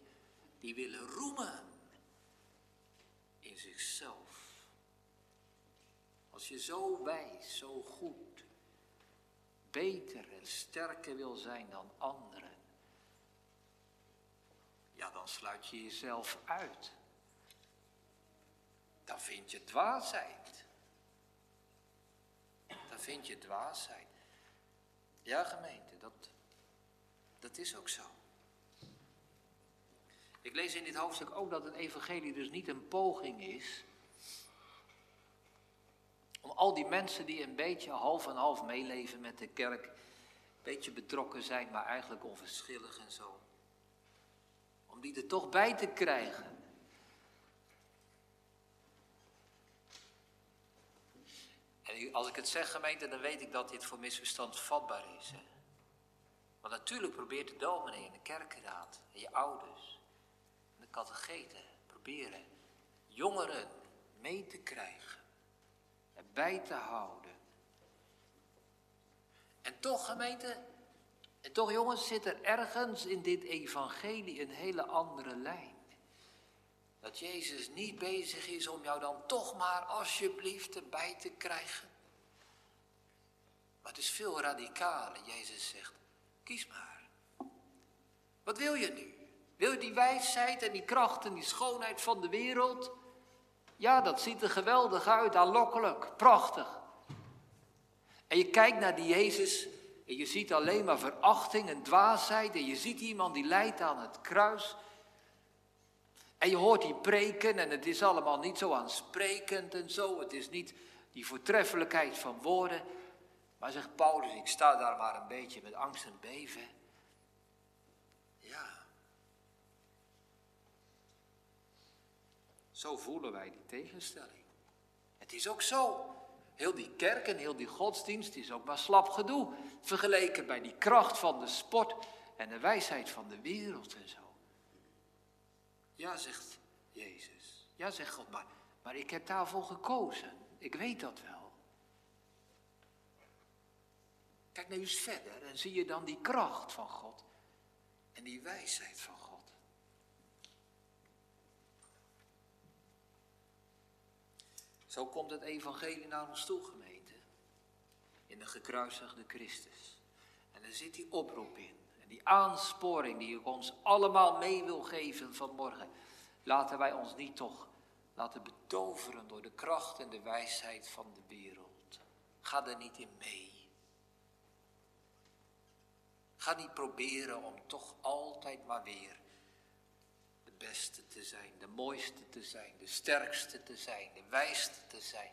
die 0.60 0.76
willen 0.76 1.08
roemen 1.08 1.64
in 3.40 3.58
zichzelf. 3.58 4.66
Als 6.30 6.48
je 6.48 6.60
zo 6.60 7.04
wijs, 7.04 7.58
zo 7.58 7.82
goed, 7.82 8.46
beter 9.72 10.34
en 10.34 10.48
sterker 10.48 11.16
wil 11.16 11.36
zijn 11.36 11.70
dan 11.70 11.92
anderen, 11.98 12.52
ja, 14.92 15.12
dan 15.12 15.28
sluit 15.28 15.68
je 15.68 15.84
jezelf 15.84 16.40
uit. 16.46 16.92
Dan 19.04 19.22
vind 19.22 19.52
je 19.52 19.64
dwaasheid. 19.64 20.66
Dan 22.68 23.00
vind 23.00 23.28
je 23.28 23.38
dwaasheid. 23.38 24.08
Ja, 25.22 25.44
gemeente, 25.44 25.98
dat, 25.98 26.30
dat 27.40 27.58
is 27.58 27.76
ook 27.76 27.90
zo. 27.90 28.04
Ik 30.42 30.56
lees 30.56 30.76
in 30.76 30.84
dit 30.84 30.96
hoofdstuk 30.96 31.32
ook 31.32 31.50
dat 31.50 31.64
het 31.64 31.76
evangelie 31.76 32.34
dus 32.34 32.50
niet 32.50 32.68
een 32.68 32.88
poging 32.88 33.44
is 33.44 33.84
om 36.42 36.52
al 36.52 36.74
die 36.74 36.86
mensen 36.86 37.26
die 37.26 37.44
een 37.44 37.56
beetje 37.56 37.92
half 37.92 38.28
en 38.28 38.36
half 38.36 38.64
meeleven 38.64 39.20
met 39.20 39.38
de 39.38 39.48
kerk, 39.48 39.86
een 39.86 39.94
beetje 40.64 40.92
betrokken 40.92 41.44
zijn, 41.44 41.72
maar 41.72 41.86
eigenlijk 41.86 42.26
onverschillig 42.26 43.00
en 43.00 43.12
zo, 43.12 43.40
om 44.86 45.02
die 45.02 45.16
er 45.16 45.28
toch 45.28 45.50
bij 45.50 45.74
te 45.74 45.88
krijgen. 45.88 46.60
En 51.84 52.14
als 52.14 52.28
ik 52.28 52.36
het 52.36 52.48
zeg 52.48 52.72
gemeente, 52.72 53.08
dan 53.08 53.20
weet 53.20 53.42
ik 53.42 53.52
dat 53.52 53.70
dit 53.70 53.86
voor 53.86 54.00
misverstand 54.00 54.60
vatbaar 54.60 55.16
is. 55.20 55.32
Hè? 55.32 55.44
Want 56.60 56.74
natuurlijk 56.74 57.14
probeert 57.16 57.48
de 57.48 57.58
dominee 57.58 58.06
en 58.06 58.12
de 58.12 58.22
kerkenraad 58.22 59.02
en 59.14 59.20
je 59.20 59.32
ouders 59.34 60.00
en 60.76 60.82
de 60.82 60.90
catecheten 60.90 61.64
proberen 61.88 62.46
jongeren 63.08 63.70
mee 64.20 64.48
te 64.48 64.58
krijgen 64.58 65.20
en 65.20 65.21
bij 66.34 66.60
te 66.60 66.74
houden. 66.74 67.32
En 69.62 69.80
toch 69.80 70.06
gemeente, 70.06 70.58
en 71.42 71.52
toch 71.52 71.72
jongens, 71.72 72.08
zit 72.08 72.26
er 72.26 72.44
ergens 72.44 73.06
in 73.06 73.22
dit 73.22 73.44
evangelie 73.44 74.42
een 74.42 74.50
hele 74.50 74.86
andere 74.86 75.36
lijn. 75.36 75.76
Dat 77.00 77.20
Jezus 77.20 77.70
niet 77.70 78.00
bezig 78.00 78.48
is 78.48 78.68
om 78.68 78.84
jou 78.84 79.00
dan 79.00 79.28
toch 79.28 79.58
maar 79.58 79.82
alsjeblieft 79.82 80.76
erbij 80.76 81.16
te 81.20 81.30
krijgen. 81.30 81.90
Maar 83.82 83.92
het 83.92 84.02
is 84.02 84.10
veel 84.10 84.42
radicaler. 84.42 85.22
Jezus 85.26 85.70
zegt, 85.70 85.94
kies 86.44 86.68
maar. 86.68 87.10
Wat 88.44 88.58
wil 88.58 88.74
je 88.74 88.92
nu? 88.92 89.16
Wil 89.56 89.72
je 89.72 89.78
die 89.78 89.94
wijsheid 89.94 90.64
en 90.64 90.72
die 90.72 90.86
kracht 90.86 91.26
en 91.26 91.34
die 91.34 91.44
schoonheid 91.44 92.02
van 92.02 92.22
de 92.22 92.30
wereld? 92.30 92.92
Ja, 93.82 94.02
dat 94.02 94.22
ziet 94.22 94.42
er 94.42 94.50
geweldig 94.50 95.08
uit, 95.08 95.36
aanlokkelijk, 95.36 96.18
prachtig. 96.18 96.80
En 98.28 98.38
je 98.38 98.46
kijkt 98.46 98.80
naar 98.80 98.96
die 98.96 99.08
Jezus 99.08 99.68
en 100.08 100.16
je 100.16 100.26
ziet 100.26 100.54
alleen 100.54 100.86
maar 100.86 101.00
verachting 101.00 101.70
en 101.70 101.84
dwaasheid. 101.84 102.56
En 102.56 102.66
je 102.66 102.76
ziet 102.76 103.00
iemand 103.00 103.34
die 103.34 103.46
lijdt 103.46 103.82
aan 103.82 104.00
het 104.00 104.22
kruis. 104.22 104.76
En 106.38 106.50
je 106.50 106.56
hoort 106.56 106.82
die 106.82 106.96
preken 106.96 107.58
en 107.58 107.70
het 107.70 107.86
is 107.86 108.04
allemaal 108.04 108.40
niet 108.40 108.58
zo 108.58 108.74
aansprekend 108.74 109.74
en 109.74 109.90
zo. 109.90 110.20
Het 110.20 110.34
is 110.34 110.50
niet 110.50 110.74
die 111.12 111.26
voortreffelijkheid 111.26 112.18
van 112.18 112.42
woorden. 112.42 112.84
Maar 113.58 113.72
zegt 113.72 113.96
Paulus, 113.96 114.34
ik 114.34 114.48
sta 114.48 114.76
daar 114.76 114.98
maar 114.98 115.22
een 115.22 115.28
beetje 115.28 115.62
met 115.64 115.74
angst 115.74 116.06
en 116.06 116.18
beven. 116.20 116.68
Ja. 118.40 118.80
Zo 122.82 122.98
voelen 122.98 123.32
wij 123.32 123.50
die 123.50 123.66
tegenstelling. 123.66 124.44
Het 125.18 125.34
is 125.34 125.48
ook 125.48 125.62
zo. 125.62 126.06
Heel 126.56 126.74
die 126.74 126.96
kerk 126.96 127.28
en 127.28 127.38
heel 127.38 127.56
die 127.56 127.68
godsdienst 127.68 128.36
is 128.36 128.52
ook 128.52 128.66
maar 128.66 128.78
slap 128.78 129.10
gedoe. 129.10 129.54
Vergeleken 129.82 130.46
bij 130.46 130.62
die 130.62 130.78
kracht 130.78 131.18
van 131.18 131.40
de 131.40 131.48
sport 131.48 132.08
en 132.38 132.50
de 132.50 132.60
wijsheid 132.60 133.10
van 133.10 133.28
de 133.28 133.42
wereld 133.42 133.96
en 133.96 134.10
zo. 134.10 134.34
Ja, 135.96 136.18
zegt 136.18 136.60
Jezus. 136.92 137.68
Ja, 137.76 137.92
zegt 137.92 138.14
God, 138.14 138.30
maar, 138.30 138.46
maar 138.84 138.96
ik 138.96 139.10
heb 139.10 139.26
daarvoor 139.26 139.64
gekozen. 139.64 140.34
Ik 140.58 140.76
weet 140.76 141.00
dat 141.00 141.22
wel. 141.22 141.52
Kijk 144.52 144.68
nou 144.68 144.80
eens 144.80 144.96
verder 144.96 145.44
en 145.44 145.58
zie 145.58 145.74
je 145.74 145.86
dan 145.86 146.06
die 146.06 146.22
kracht 146.22 146.72
van 146.72 146.90
God 146.90 147.24
en 148.14 148.24
die 148.24 148.42
wijsheid 148.42 149.00
van 149.00 149.18
God. 149.18 149.31
Zo 154.92 155.06
komt 155.06 155.32
het 155.32 155.42
evangelie 155.42 156.08
naar 156.08 156.30
ons 156.30 156.46
toe, 156.46 156.64
gemeente. 156.64 157.14
In 158.28 158.40
de 158.40 158.46
gekruisigde 158.46 159.24
Christus. 159.28 160.02
En 160.52 160.64
er 160.64 160.74
zit 160.74 160.94
die 160.94 161.12
oproep 161.12 161.58
in 161.58 161.76
die 162.12 162.28
aansporing 162.28 163.20
die 163.20 163.40
ik 163.40 163.46
ons 163.46 163.74
allemaal 163.84 164.38
mee 164.38 164.64
wil 164.64 164.82
geven 164.82 165.36
vanmorgen. 165.36 165.90
Laten 166.44 166.78
wij 166.78 166.94
ons 166.94 167.16
niet 167.16 167.36
toch 167.36 167.68
laten 168.14 168.44
betoveren 168.44 169.28
door 169.28 169.42
de 169.42 169.52
kracht 169.52 170.00
en 170.00 170.10
de 170.10 170.22
wijsheid 170.22 170.88
van 170.88 171.14
de 171.14 171.22
wereld. 171.28 172.00
Ga 172.42 172.68
er 172.68 172.78
niet 172.78 172.98
in 172.98 173.16
mee. 173.20 173.68
Ga 176.38 176.56
niet 176.56 176.74
proberen 176.74 177.44
om 177.44 177.68
toch 177.68 177.96
altijd 178.02 178.66
maar 178.66 178.84
weer 178.84 179.21
beste 180.68 181.08
te 181.08 181.24
zijn, 181.24 181.52
de 181.60 181.68
mooiste 181.68 182.30
te 182.30 182.44
zijn, 182.44 182.74
de 182.80 182.88
sterkste 182.88 183.64
te 183.64 183.78
zijn, 183.78 184.10
de 184.14 184.24
wijste 184.30 184.88
te 184.88 185.02
zijn. 185.02 185.32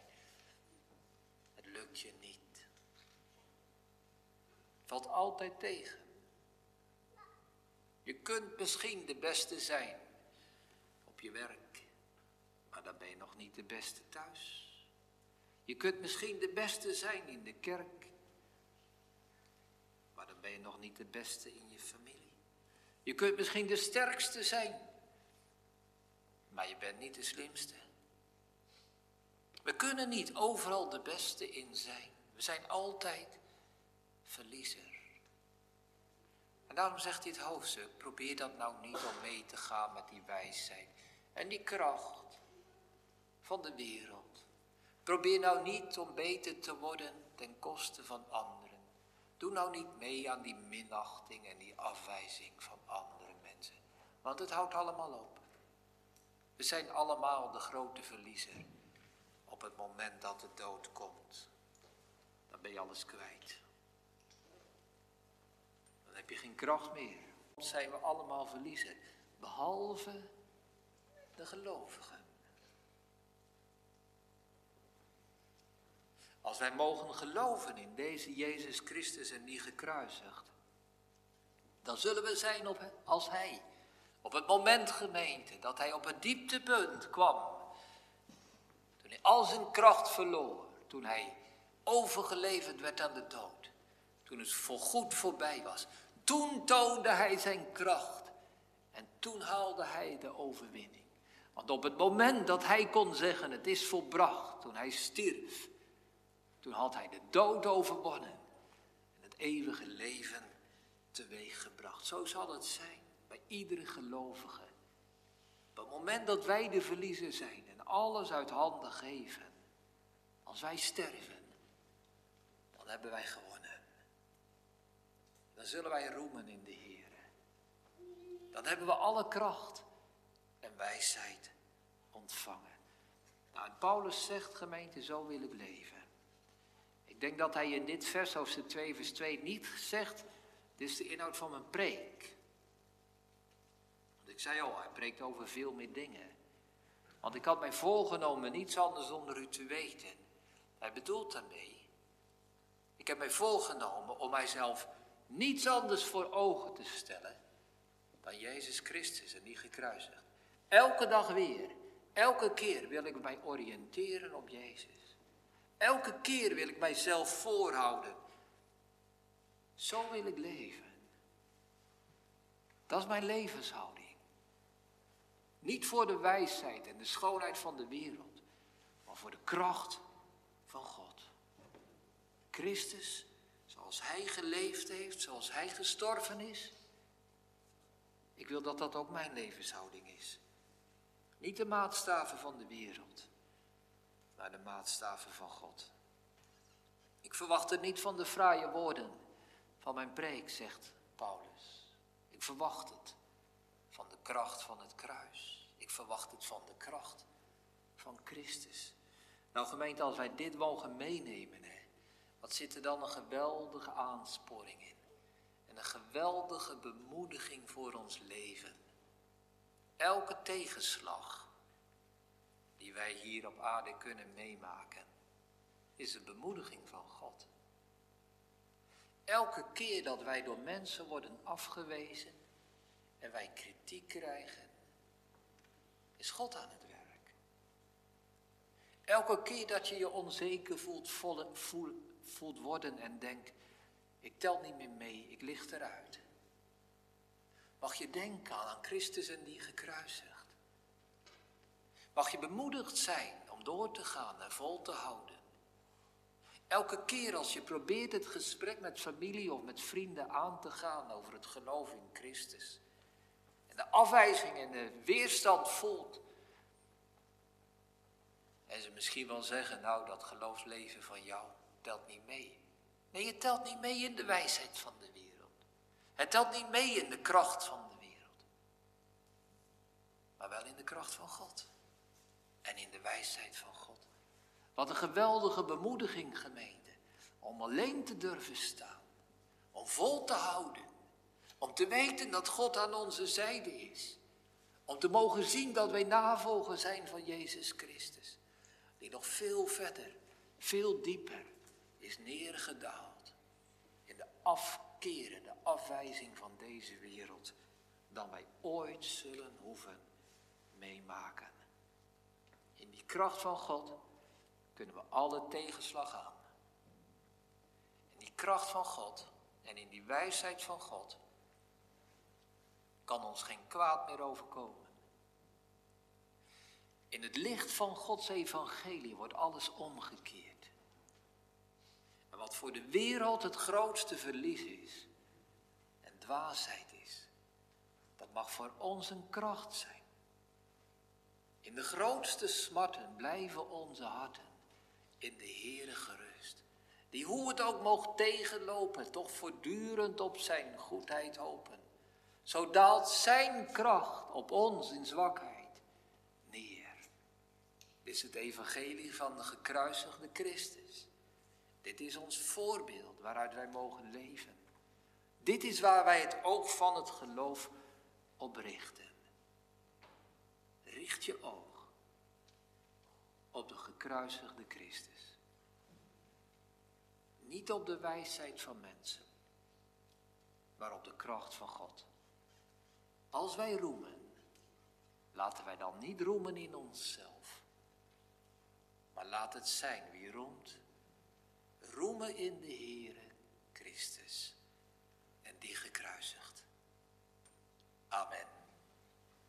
Het 1.55 1.67
lukt 1.67 2.01
je 2.01 2.13
niet. 2.21 2.69
Valt 4.85 5.07
altijd 5.07 5.61
tegen. 5.61 5.99
Je 8.03 8.15
kunt 8.15 8.59
misschien 8.59 9.07
de 9.07 9.17
beste 9.17 9.61
zijn 9.61 10.01
op 11.05 11.21
je 11.21 11.31
werk, 11.31 11.83
maar 12.71 12.83
dan 12.83 12.99
ben 12.99 13.09
je 13.09 13.17
nog 13.17 13.37
niet 13.37 13.55
de 13.55 13.65
beste 13.65 14.01
thuis. 14.09 14.67
Je 15.65 15.75
kunt 15.75 16.01
misschien 16.01 16.39
de 16.39 16.53
beste 16.55 16.95
zijn 16.95 17.29
in 17.29 17.43
de 17.43 17.53
kerk, 17.53 18.07
maar 20.15 20.27
dan 20.27 20.41
ben 20.41 20.51
je 20.51 20.59
nog 20.59 20.79
niet 20.79 20.97
de 20.97 21.05
beste 21.05 21.55
in 21.55 21.71
je 21.71 21.79
familie. 21.79 22.33
Je 23.03 23.15
kunt 23.15 23.37
misschien 23.37 23.67
de 23.67 23.77
sterkste 23.77 24.43
zijn, 24.43 24.88
maar 26.59 26.69
je 26.69 26.77
bent 26.77 26.99
niet 26.99 27.15
de 27.15 27.23
slimste. 27.23 27.75
We 29.63 29.77
kunnen 29.77 30.09
niet 30.09 30.35
overal 30.35 30.89
de 30.89 31.01
beste 31.01 31.49
in 31.49 31.77
zijn. 31.77 32.11
We 32.35 32.43
zijn 32.43 32.69
altijd 32.69 33.39
verliezer. 34.23 35.01
En 36.67 36.75
daarom 36.75 36.99
zegt 36.99 37.23
dit 37.23 37.39
hoofdstuk, 37.39 37.99
probeer 37.99 38.37
dat 38.37 38.57
nou 38.57 38.87
niet 38.87 38.97
om 38.97 39.21
mee 39.23 39.45
te 39.45 39.57
gaan 39.57 39.93
met 39.93 40.09
die 40.09 40.23
wijsheid 40.27 40.89
en 41.33 41.49
die 41.49 41.63
kracht 41.63 42.39
van 43.41 43.63
de 43.63 43.75
wereld. 43.75 44.45
Probeer 45.03 45.41
nou 45.41 45.63
niet 45.63 45.99
om 45.99 46.15
beter 46.15 46.61
te 46.61 46.77
worden 46.77 47.25
ten 47.35 47.59
koste 47.59 48.05
van 48.05 48.31
anderen. 48.31 48.79
Doe 49.37 49.53
nou 49.53 49.71
niet 49.71 49.97
mee 49.99 50.31
aan 50.31 50.43
die 50.43 50.55
minachting 50.57 51.47
en 51.47 51.59
die 51.59 51.77
afwijzing 51.77 52.63
van 52.63 52.79
andere 52.87 53.35
mensen. 53.43 53.77
Want 54.23 54.39
het 54.39 54.51
houdt 54.51 54.75
allemaal 54.75 55.13
op. 55.13 55.38
We 56.59 56.65
zijn 56.65 56.91
allemaal 56.91 57.51
de 57.51 57.59
grote 57.59 58.03
verliezer. 58.03 58.65
Op 59.45 59.61
het 59.61 59.77
moment 59.77 60.23
dat 60.23 60.41
de 60.41 60.49
dood 60.55 60.93
komt, 60.93 61.49
dan 62.49 62.61
ben 62.61 62.73
je 62.73 62.79
alles 62.79 63.05
kwijt 63.05 63.67
heb 66.19 66.37
je 66.37 66.37
geen 66.37 66.55
kracht 66.55 66.93
meer. 66.93 67.17
Dan 67.55 67.65
zijn 67.65 67.91
we 67.91 67.97
allemaal 67.97 68.47
verliezen, 68.47 68.97
behalve 69.41 70.21
de 71.35 71.47
gelovigen. 71.47 72.27
Als 76.41 76.59
wij 76.59 76.75
mogen 76.75 77.15
geloven 77.15 77.77
in 77.77 77.95
deze 77.95 78.35
Jezus 78.35 78.81
Christus 78.81 79.31
en 79.31 79.45
die 79.45 79.61
gekruisigd, 79.61 80.53
dan 81.83 81.97
zullen 81.97 82.23
we 82.23 82.37
zijn 82.37 82.67
op, 82.67 82.93
als 83.05 83.31
Hij. 83.31 83.63
Op 84.21 84.33
het 84.33 84.47
moment, 84.47 84.91
gemeente, 84.91 85.59
dat 85.59 85.79
Hij 85.79 85.93
op 85.93 86.05
het 86.05 86.23
dieptepunt 86.23 87.11
kwam. 87.11 87.37
Toen 88.97 89.11
Hij 89.11 89.19
al 89.23 89.45
zijn 89.45 89.71
kracht 89.71 90.11
verloor. 90.11 90.67
Toen 90.87 91.05
Hij 91.05 91.37
overgeleverd 91.85 92.81
werd 92.81 93.01
aan 93.01 93.15
de 93.15 93.27
dood. 93.27 93.71
Toen 94.23 94.39
het 94.39 94.53
voorgoed 94.53 95.15
voorbij 95.15 95.63
was. 95.63 95.87
Toen 96.25 96.67
toonde 96.67 97.09
hij 97.09 97.39
zijn 97.39 97.73
kracht. 97.73 98.31
En 98.91 99.09
toen 99.19 99.41
haalde 99.41 99.85
hij 99.85 100.19
de 100.21 100.39
overwinning. 100.39 100.99
Want 101.53 101.71
op 101.71 101.83
het 101.83 101.97
moment 101.97 102.47
dat 102.47 102.65
hij 102.65 102.89
kon 102.89 103.15
zeggen, 103.15 103.51
het 103.51 103.67
is 103.67 103.87
volbracht, 103.87 104.61
toen 104.61 104.77
hij 104.77 104.91
stierf, 104.91 105.69
toen 106.61 106.73
had 106.73 106.95
hij 106.95 107.09
de 107.09 107.21
dood 107.31 107.67
overwonnen 107.67 108.41
en 109.17 109.23
het 109.23 109.35
eeuwige 109.37 109.87
leven 109.87 110.43
teweeggebracht. 111.11 112.07
Zo 112.07 112.25
zal 112.25 112.53
het 112.53 112.65
zijn 112.65 112.98
iedere 113.49 113.87
gelovige. 113.87 114.63
Op 115.71 115.77
het 115.77 115.91
moment 115.91 116.27
dat 116.27 116.45
wij 116.45 116.69
de 116.69 116.81
verliezer 116.81 117.33
zijn 117.33 117.69
en 117.69 117.85
alles 117.85 118.33
uit 118.33 118.51
handen 118.51 118.93
geven, 118.93 119.53
als 120.43 120.61
wij 120.61 120.77
sterven, 120.77 121.39
dan 122.77 122.89
hebben 122.89 123.11
wij 123.11 123.27
gewonnen 123.27 123.49
dan 125.59 125.67
zullen 125.67 125.91
wij 125.91 126.09
roemen 126.09 126.49
in 126.49 126.65
de 126.65 126.71
Heer. 126.71 127.07
dan 128.53 128.67
hebben 128.67 128.87
we 128.87 128.95
alle 128.95 129.29
kracht 129.29 129.85
en 130.61 130.77
wijsheid 130.77 131.51
ontvangen. 132.11 132.77
Nou, 133.53 133.71
Paulus 133.79 134.27
zegt, 134.27 134.55
gemeente, 134.55 135.03
zo 135.03 135.27
wil 135.27 135.43
ik 135.43 135.53
leven. 135.53 136.03
Ik 137.05 137.21
denk 137.21 137.39
dat 137.39 137.55
hij 137.55 137.71
in 137.71 137.85
dit 137.85 138.05
vers, 138.05 138.35
hoofdstuk 138.35 138.69
2, 138.69 138.95
vers 138.95 139.13
2, 139.13 139.43
niet 139.43 139.67
zegt, 139.67 140.25
dit 140.77 140.89
is 140.89 140.97
de 140.97 141.09
inhoud 141.09 141.37
van 141.37 141.51
mijn 141.51 141.71
preek. 141.71 142.37
Ik 144.39 144.45
zei 144.45 144.61
al, 144.61 144.79
hij 144.79 144.89
preekt 144.89 145.21
over 145.21 145.49
veel 145.49 145.73
meer 145.73 145.93
dingen. 145.93 146.31
Want 147.21 147.35
ik 147.35 147.45
had 147.45 147.61
mij 147.61 147.73
voorgenomen 147.73 148.53
niets 148.53 148.79
anders 148.79 149.11
onder 149.11 149.37
u 149.37 149.49
te 149.49 149.65
weten. 149.65 150.09
Hij 150.79 150.93
bedoelt 150.93 151.33
daarmee, 151.33 151.87
ik 152.97 153.07
heb 153.07 153.19
mij 153.19 153.31
voorgenomen 153.31 154.19
om 154.19 154.31
mijzelf 154.31 154.89
niets 155.27 155.67
anders 155.67 156.05
voor 156.05 156.33
ogen 156.33 156.75
te 156.75 156.85
stellen 156.85 157.37
dan 158.21 158.39
Jezus 158.39 158.79
Christus 158.79 159.35
en 159.35 159.43
die 159.43 159.57
gekruisigd. 159.57 160.23
Elke 160.69 161.07
dag 161.07 161.29
weer, 161.29 161.71
elke 162.13 162.55
keer 162.55 162.89
wil 162.89 163.05
ik 163.05 163.21
mij 163.21 163.39
oriënteren 163.45 164.35
op 164.35 164.49
Jezus. 164.49 165.17
Elke 165.77 166.21
keer 166.21 166.55
wil 166.55 166.69
ik 166.69 166.79
mijzelf 166.79 167.41
voorhouden. 167.41 168.15
Zo 169.75 170.11
wil 170.11 170.27
ik 170.27 170.39
leven. 170.39 170.93
Dat 172.87 173.01
is 173.01 173.07
mijn 173.07 173.25
levenshouding. 173.25 173.98
Niet 175.59 175.87
voor 175.87 176.07
de 176.07 176.17
wijsheid 176.19 176.87
en 176.87 176.99
de 176.99 177.05
schoonheid 177.05 177.59
van 177.59 177.77
de 177.77 177.87
wereld, 177.87 178.43
maar 179.05 179.17
voor 179.17 179.31
de 179.31 179.43
kracht 179.45 180.01
van 180.65 180.85
God. 180.85 181.31
Christus, 182.51 183.27
zoals 183.65 184.03
Hij 184.03 184.27
geleefd 184.27 184.89
heeft, 184.89 185.21
zoals 185.21 185.53
Hij 185.53 185.69
gestorven 185.69 186.41
is. 186.41 186.73
Ik 188.35 188.49
wil 188.49 188.63
dat 188.63 188.79
dat 188.79 188.97
ook 188.97 189.11
mijn 189.11 189.33
levenshouding 189.33 190.09
is. 190.09 190.41
Niet 191.39 191.57
de 191.57 191.67
maatstaven 191.67 192.39
van 192.39 192.57
de 192.59 192.67
wereld, 192.67 193.29
maar 194.37 194.51
de 194.51 194.59
maatstaven 194.59 195.33
van 195.33 195.51
God. 195.51 195.93
Ik 197.21 197.35
verwacht 197.35 197.71
het 197.71 197.81
niet 197.81 198.01
van 198.01 198.17
de 198.17 198.27
fraaie 198.27 198.71
woorden 198.71 199.11
van 199.79 199.95
mijn 199.95 200.13
preek, 200.13 200.51
zegt 200.51 200.93
Paulus. 201.15 201.87
Ik 202.29 202.43
verwacht 202.43 202.91
het 202.91 203.17
van 203.99 204.09
de 204.09 204.19
kracht 204.23 204.63
van 204.63 204.81
het 204.81 204.95
kruis. 204.95 205.69
Ik 205.77 205.91
verwacht 205.91 206.31
het 206.31 206.45
van 206.45 206.63
de 206.67 206.77
kracht 206.77 207.25
van 207.95 208.21
Christus. 208.25 208.95
Nou 209.53 209.67
gemeente, 209.67 210.03
als 210.03 210.17
wij 210.17 210.35
dit 210.35 210.55
mogen 210.55 210.97
meenemen, 210.97 211.63
hè, 211.63 211.79
wat 212.41 212.53
zit 212.53 212.75
er 212.75 212.83
dan 212.83 213.03
een 213.03 213.09
geweldige 213.09 213.93
aansporing 213.93 214.83
in. 214.83 214.97
En 215.67 215.77
een 215.77 215.85
geweldige 215.85 216.77
bemoediging 216.77 217.71
voor 217.71 217.93
ons 217.93 218.19
leven. 218.19 218.77
Elke 219.97 220.43
tegenslag 220.43 221.49
die 222.77 222.93
wij 222.93 223.13
hier 223.13 223.47
op 223.47 223.61
aarde 223.61 223.97
kunnen 223.97 224.35
meemaken, 224.35 225.05
is 225.97 226.15
een 226.15 226.25
bemoediging 226.25 226.89
van 226.89 227.11
God. 227.11 227.49
Elke 229.25 229.65
keer 229.73 230.03
dat 230.03 230.23
wij 230.23 230.43
door 230.43 230.59
mensen 230.59 231.07
worden 231.07 231.41
afgewezen 231.43 232.38
en 233.19 233.33
wij 233.33 233.51
kritiek 233.55 234.09
krijgen, 234.09 234.71
is 236.17 236.31
God 236.31 236.57
aan 236.57 236.69
het 236.69 236.87
werk. 236.87 237.35
Elke 239.05 239.43
keer 239.43 239.67
dat 239.67 239.89
je 239.89 239.97
je 239.97 240.11
onzeker 240.11 240.79
voelt, 240.79 241.11
voelt 242.21 242.59
worden 242.59 242.99
en 242.99 243.19
denkt, 243.19 243.53
ik 244.21 244.39
tel 244.39 244.61
niet 244.61 244.77
meer 244.77 244.91
mee, 244.91 245.27
ik 245.31 245.41
lig 245.41 245.71
eruit. 245.71 246.21
Mag 247.79 247.95
je 247.95 248.11
denken 248.11 248.57
aan 248.57 248.85
Christus 248.85 249.29
en 249.29 249.45
die 249.45 249.61
gekruisigd. 249.61 250.47
Mag 252.13 252.31
je 252.31 252.39
bemoedigd 252.39 252.97
zijn 252.97 253.35
om 253.51 253.65
door 253.65 253.93
te 253.93 254.05
gaan 254.05 254.43
en 254.43 254.53
vol 254.53 254.83
te 254.83 254.91
houden. 254.91 255.37
Elke 256.67 257.05
keer 257.05 257.37
als 257.37 257.53
je 257.53 257.63
probeert 257.63 258.13
het 258.13 258.27
gesprek 258.27 258.81
met 258.81 259.01
familie 259.01 259.53
of 259.53 259.63
met 259.63 259.81
vrienden 259.81 260.31
aan 260.31 260.61
te 260.61 260.71
gaan 260.71 261.11
over 261.11 261.33
het 261.33 261.47
geloof 261.47 261.93
in 261.93 262.09
Christus. 262.13 262.81
De 263.79 263.91
afwijzing 263.91 264.59
en 264.59 264.71
de 264.71 265.03
weerstand 265.05 265.69
voelt. 265.69 266.21
En 268.67 268.83
ze 268.83 268.91
misschien 268.91 269.27
wel 269.27 269.43
zeggen, 269.43 269.81
nou 269.81 270.07
dat 270.07 270.25
geloofsleven 270.25 271.03
van 271.03 271.23
jou 271.23 271.49
telt 271.81 272.07
niet 272.07 272.27
mee. 272.27 272.61
Nee, 273.11 273.25
je 273.25 273.39
telt 273.39 273.65
niet 273.65 273.81
mee 273.81 273.99
in 273.99 274.15
de 274.15 274.25
wijsheid 274.25 274.79
van 274.79 274.93
de 274.99 275.13
wereld. 275.13 275.67
Het 276.15 276.31
telt 276.31 276.51
niet 276.51 276.69
mee 276.69 276.91
in 276.91 277.11
de 277.11 277.19
kracht 277.19 277.65
van 277.65 277.89
de 277.89 277.97
wereld. 277.99 278.45
Maar 280.37 280.49
wel 280.49 280.65
in 280.65 280.77
de 280.77 280.85
kracht 280.85 281.15
van 281.15 281.29
God. 281.29 281.67
En 282.63 282.77
in 282.77 282.91
de 282.91 283.01
wijsheid 283.01 283.57
van 283.57 283.75
God. 283.75 284.09
Wat 284.75 284.91
een 284.91 284.97
geweldige 284.97 285.65
bemoediging, 285.65 286.41
gemeente. 286.41 286.91
Om 287.39 287.63
alleen 287.63 288.05
te 288.05 288.17
durven 288.17 288.57
staan. 288.57 289.03
Om 289.71 289.87
vol 289.87 290.25
te 290.25 290.35
houden. 290.35 290.88
Om 291.59 291.75
te 291.75 291.87
weten 291.87 292.31
dat 292.31 292.49
God 292.49 292.77
aan 292.77 292.95
onze 292.95 293.27
zijde 293.27 293.71
is. 293.71 294.19
Om 294.85 294.99
te 294.99 295.09
mogen 295.09 295.45
zien 295.45 295.73
dat 295.73 295.91
wij 295.91 296.05
navolger 296.05 296.79
zijn 296.79 297.09
van 297.09 297.25
Jezus 297.25 297.73
Christus. 297.77 298.39
Die 298.99 299.11
nog 299.11 299.27
veel 299.27 299.67
verder, 299.67 300.17
veel 300.59 301.03
dieper 301.03 301.47
is 301.99 302.19
neergedaald. 302.19 303.35
In 304.05 304.17
de 304.17 304.27
afkeren, 304.43 305.43
de 305.43 305.55
afwijzing 305.63 306.39
van 306.39 306.57
deze 306.59 306.99
wereld. 306.99 307.53
Dan 308.09 308.31
wij 308.31 308.47
ooit 308.61 309.05
zullen 309.05 309.57
hoeven 309.61 310.01
meemaken. 310.75 311.51
In 312.75 312.91
die 312.91 313.05
kracht 313.05 313.41
van 313.41 313.57
God 313.57 313.93
kunnen 314.75 314.95
we 314.95 315.03
alle 315.09 315.49
tegenslag 315.49 316.15
aan. 316.15 316.35
In 318.13 318.19
die 318.19 318.33
kracht 318.35 318.71
van 318.71 318.85
God 318.85 319.27
en 319.63 319.77
in 319.77 319.89
die 319.89 320.05
wijsheid 320.05 320.63
van 320.63 320.81
God 320.81 321.19
kan 323.09 323.25
ons 323.25 323.43
geen 323.43 323.67
kwaad 323.69 324.07
meer 324.09 324.21
overkomen. 324.21 324.87
In 327.09 327.23
het 327.23 327.37
licht 327.37 327.73
van 327.73 327.97
Gods 327.97 328.29
evangelie 328.29 329.17
wordt 329.17 329.35
alles 329.35 329.73
omgekeerd. 329.73 330.71
En 332.31 332.39
wat 332.39 332.57
voor 332.57 332.73
de 332.73 332.89
wereld 332.89 333.43
het 333.43 333.55
grootste 333.55 334.19
verlies 334.19 334.63
is 334.63 335.09
en 336.01 336.19
dwaasheid 336.19 336.93
is, 336.93 337.29
dat 338.17 338.33
mag 338.33 338.51
voor 338.51 338.73
ons 338.79 339.11
een 339.11 339.31
kracht 339.31 339.75
zijn. 339.75 340.03
In 341.61 341.75
de 341.75 341.83
grootste 341.83 342.47
smarten 342.49 343.15
blijven 343.17 343.71
onze 343.71 344.05
harten 344.05 344.49
in 345.19 345.37
de 345.37 345.59
Heere 345.63 345.95
gerust. 345.95 346.65
Die 347.11 347.25
hoe 347.25 347.49
het 347.49 347.61
ook 347.61 347.83
mocht 347.83 348.17
tegenlopen, 348.17 349.11
toch 349.11 349.31
voortdurend 349.31 350.21
op 350.21 350.37
zijn 350.37 350.79
goedheid 350.79 351.37
hopen. 351.37 351.88
Zo 352.49 352.71
daalt 352.71 353.09
zijn 353.09 353.73
kracht 353.73 354.33
op 354.33 354.51
ons 354.51 354.93
in 354.93 355.07
zwakheid 355.07 355.81
neer. 356.45 356.95
Dit 358.03 358.15
is 358.15 358.23
het 358.23 358.35
evangelie 358.35 359.17
van 359.17 359.37
de 359.37 359.43
gekruisigde 359.43 360.31
Christus. 360.33 361.09
Dit 361.83 362.01
is 362.01 362.17
ons 362.17 362.39
voorbeeld 362.41 363.21
waaruit 363.21 363.55
wij 363.55 363.69
mogen 363.69 364.11
leven. 364.11 364.57
Dit 365.39 365.65
is 365.65 365.81
waar 365.81 366.05
wij 366.05 366.21
het 366.21 366.45
oog 366.45 366.77
van 366.77 366.97
het 366.97 367.11
geloof 367.11 367.71
op 368.37 368.57
richten. 368.57 369.11
Richt 370.85 371.25
je 371.25 371.43
oog 371.43 371.93
op 373.51 373.69
de 373.69 373.77
gekruisigde 373.77 374.65
Christus. 374.69 375.39
Niet 377.39 377.73
op 377.73 377.87
de 377.87 377.99
wijsheid 377.99 378.61
van 378.61 378.81
mensen, 378.81 379.25
maar 380.77 380.93
op 380.93 381.05
de 381.05 381.17
kracht 381.17 381.55
van 381.55 381.69
God. 381.69 382.07
Als 383.31 383.57
wij 383.57 383.73
roemen, 383.73 384.33
laten 385.33 385.65
wij 385.65 385.77
dan 385.77 385.99
niet 385.99 386.21
roemen 386.21 386.57
in 386.57 386.75
onszelf. 386.75 387.63
Maar 389.15 389.27
laat 389.27 389.55
het 389.55 389.69
zijn 389.69 390.11
wie 390.11 390.31
roemt. 390.31 390.79
Roemen 391.79 392.37
in 392.37 392.61
de 392.61 392.67
Heere 392.67 393.29
Christus 393.73 394.57
en 395.43 395.59
die 395.59 395.77
gekruisigd. 395.77 396.65
Amen. 398.09 398.58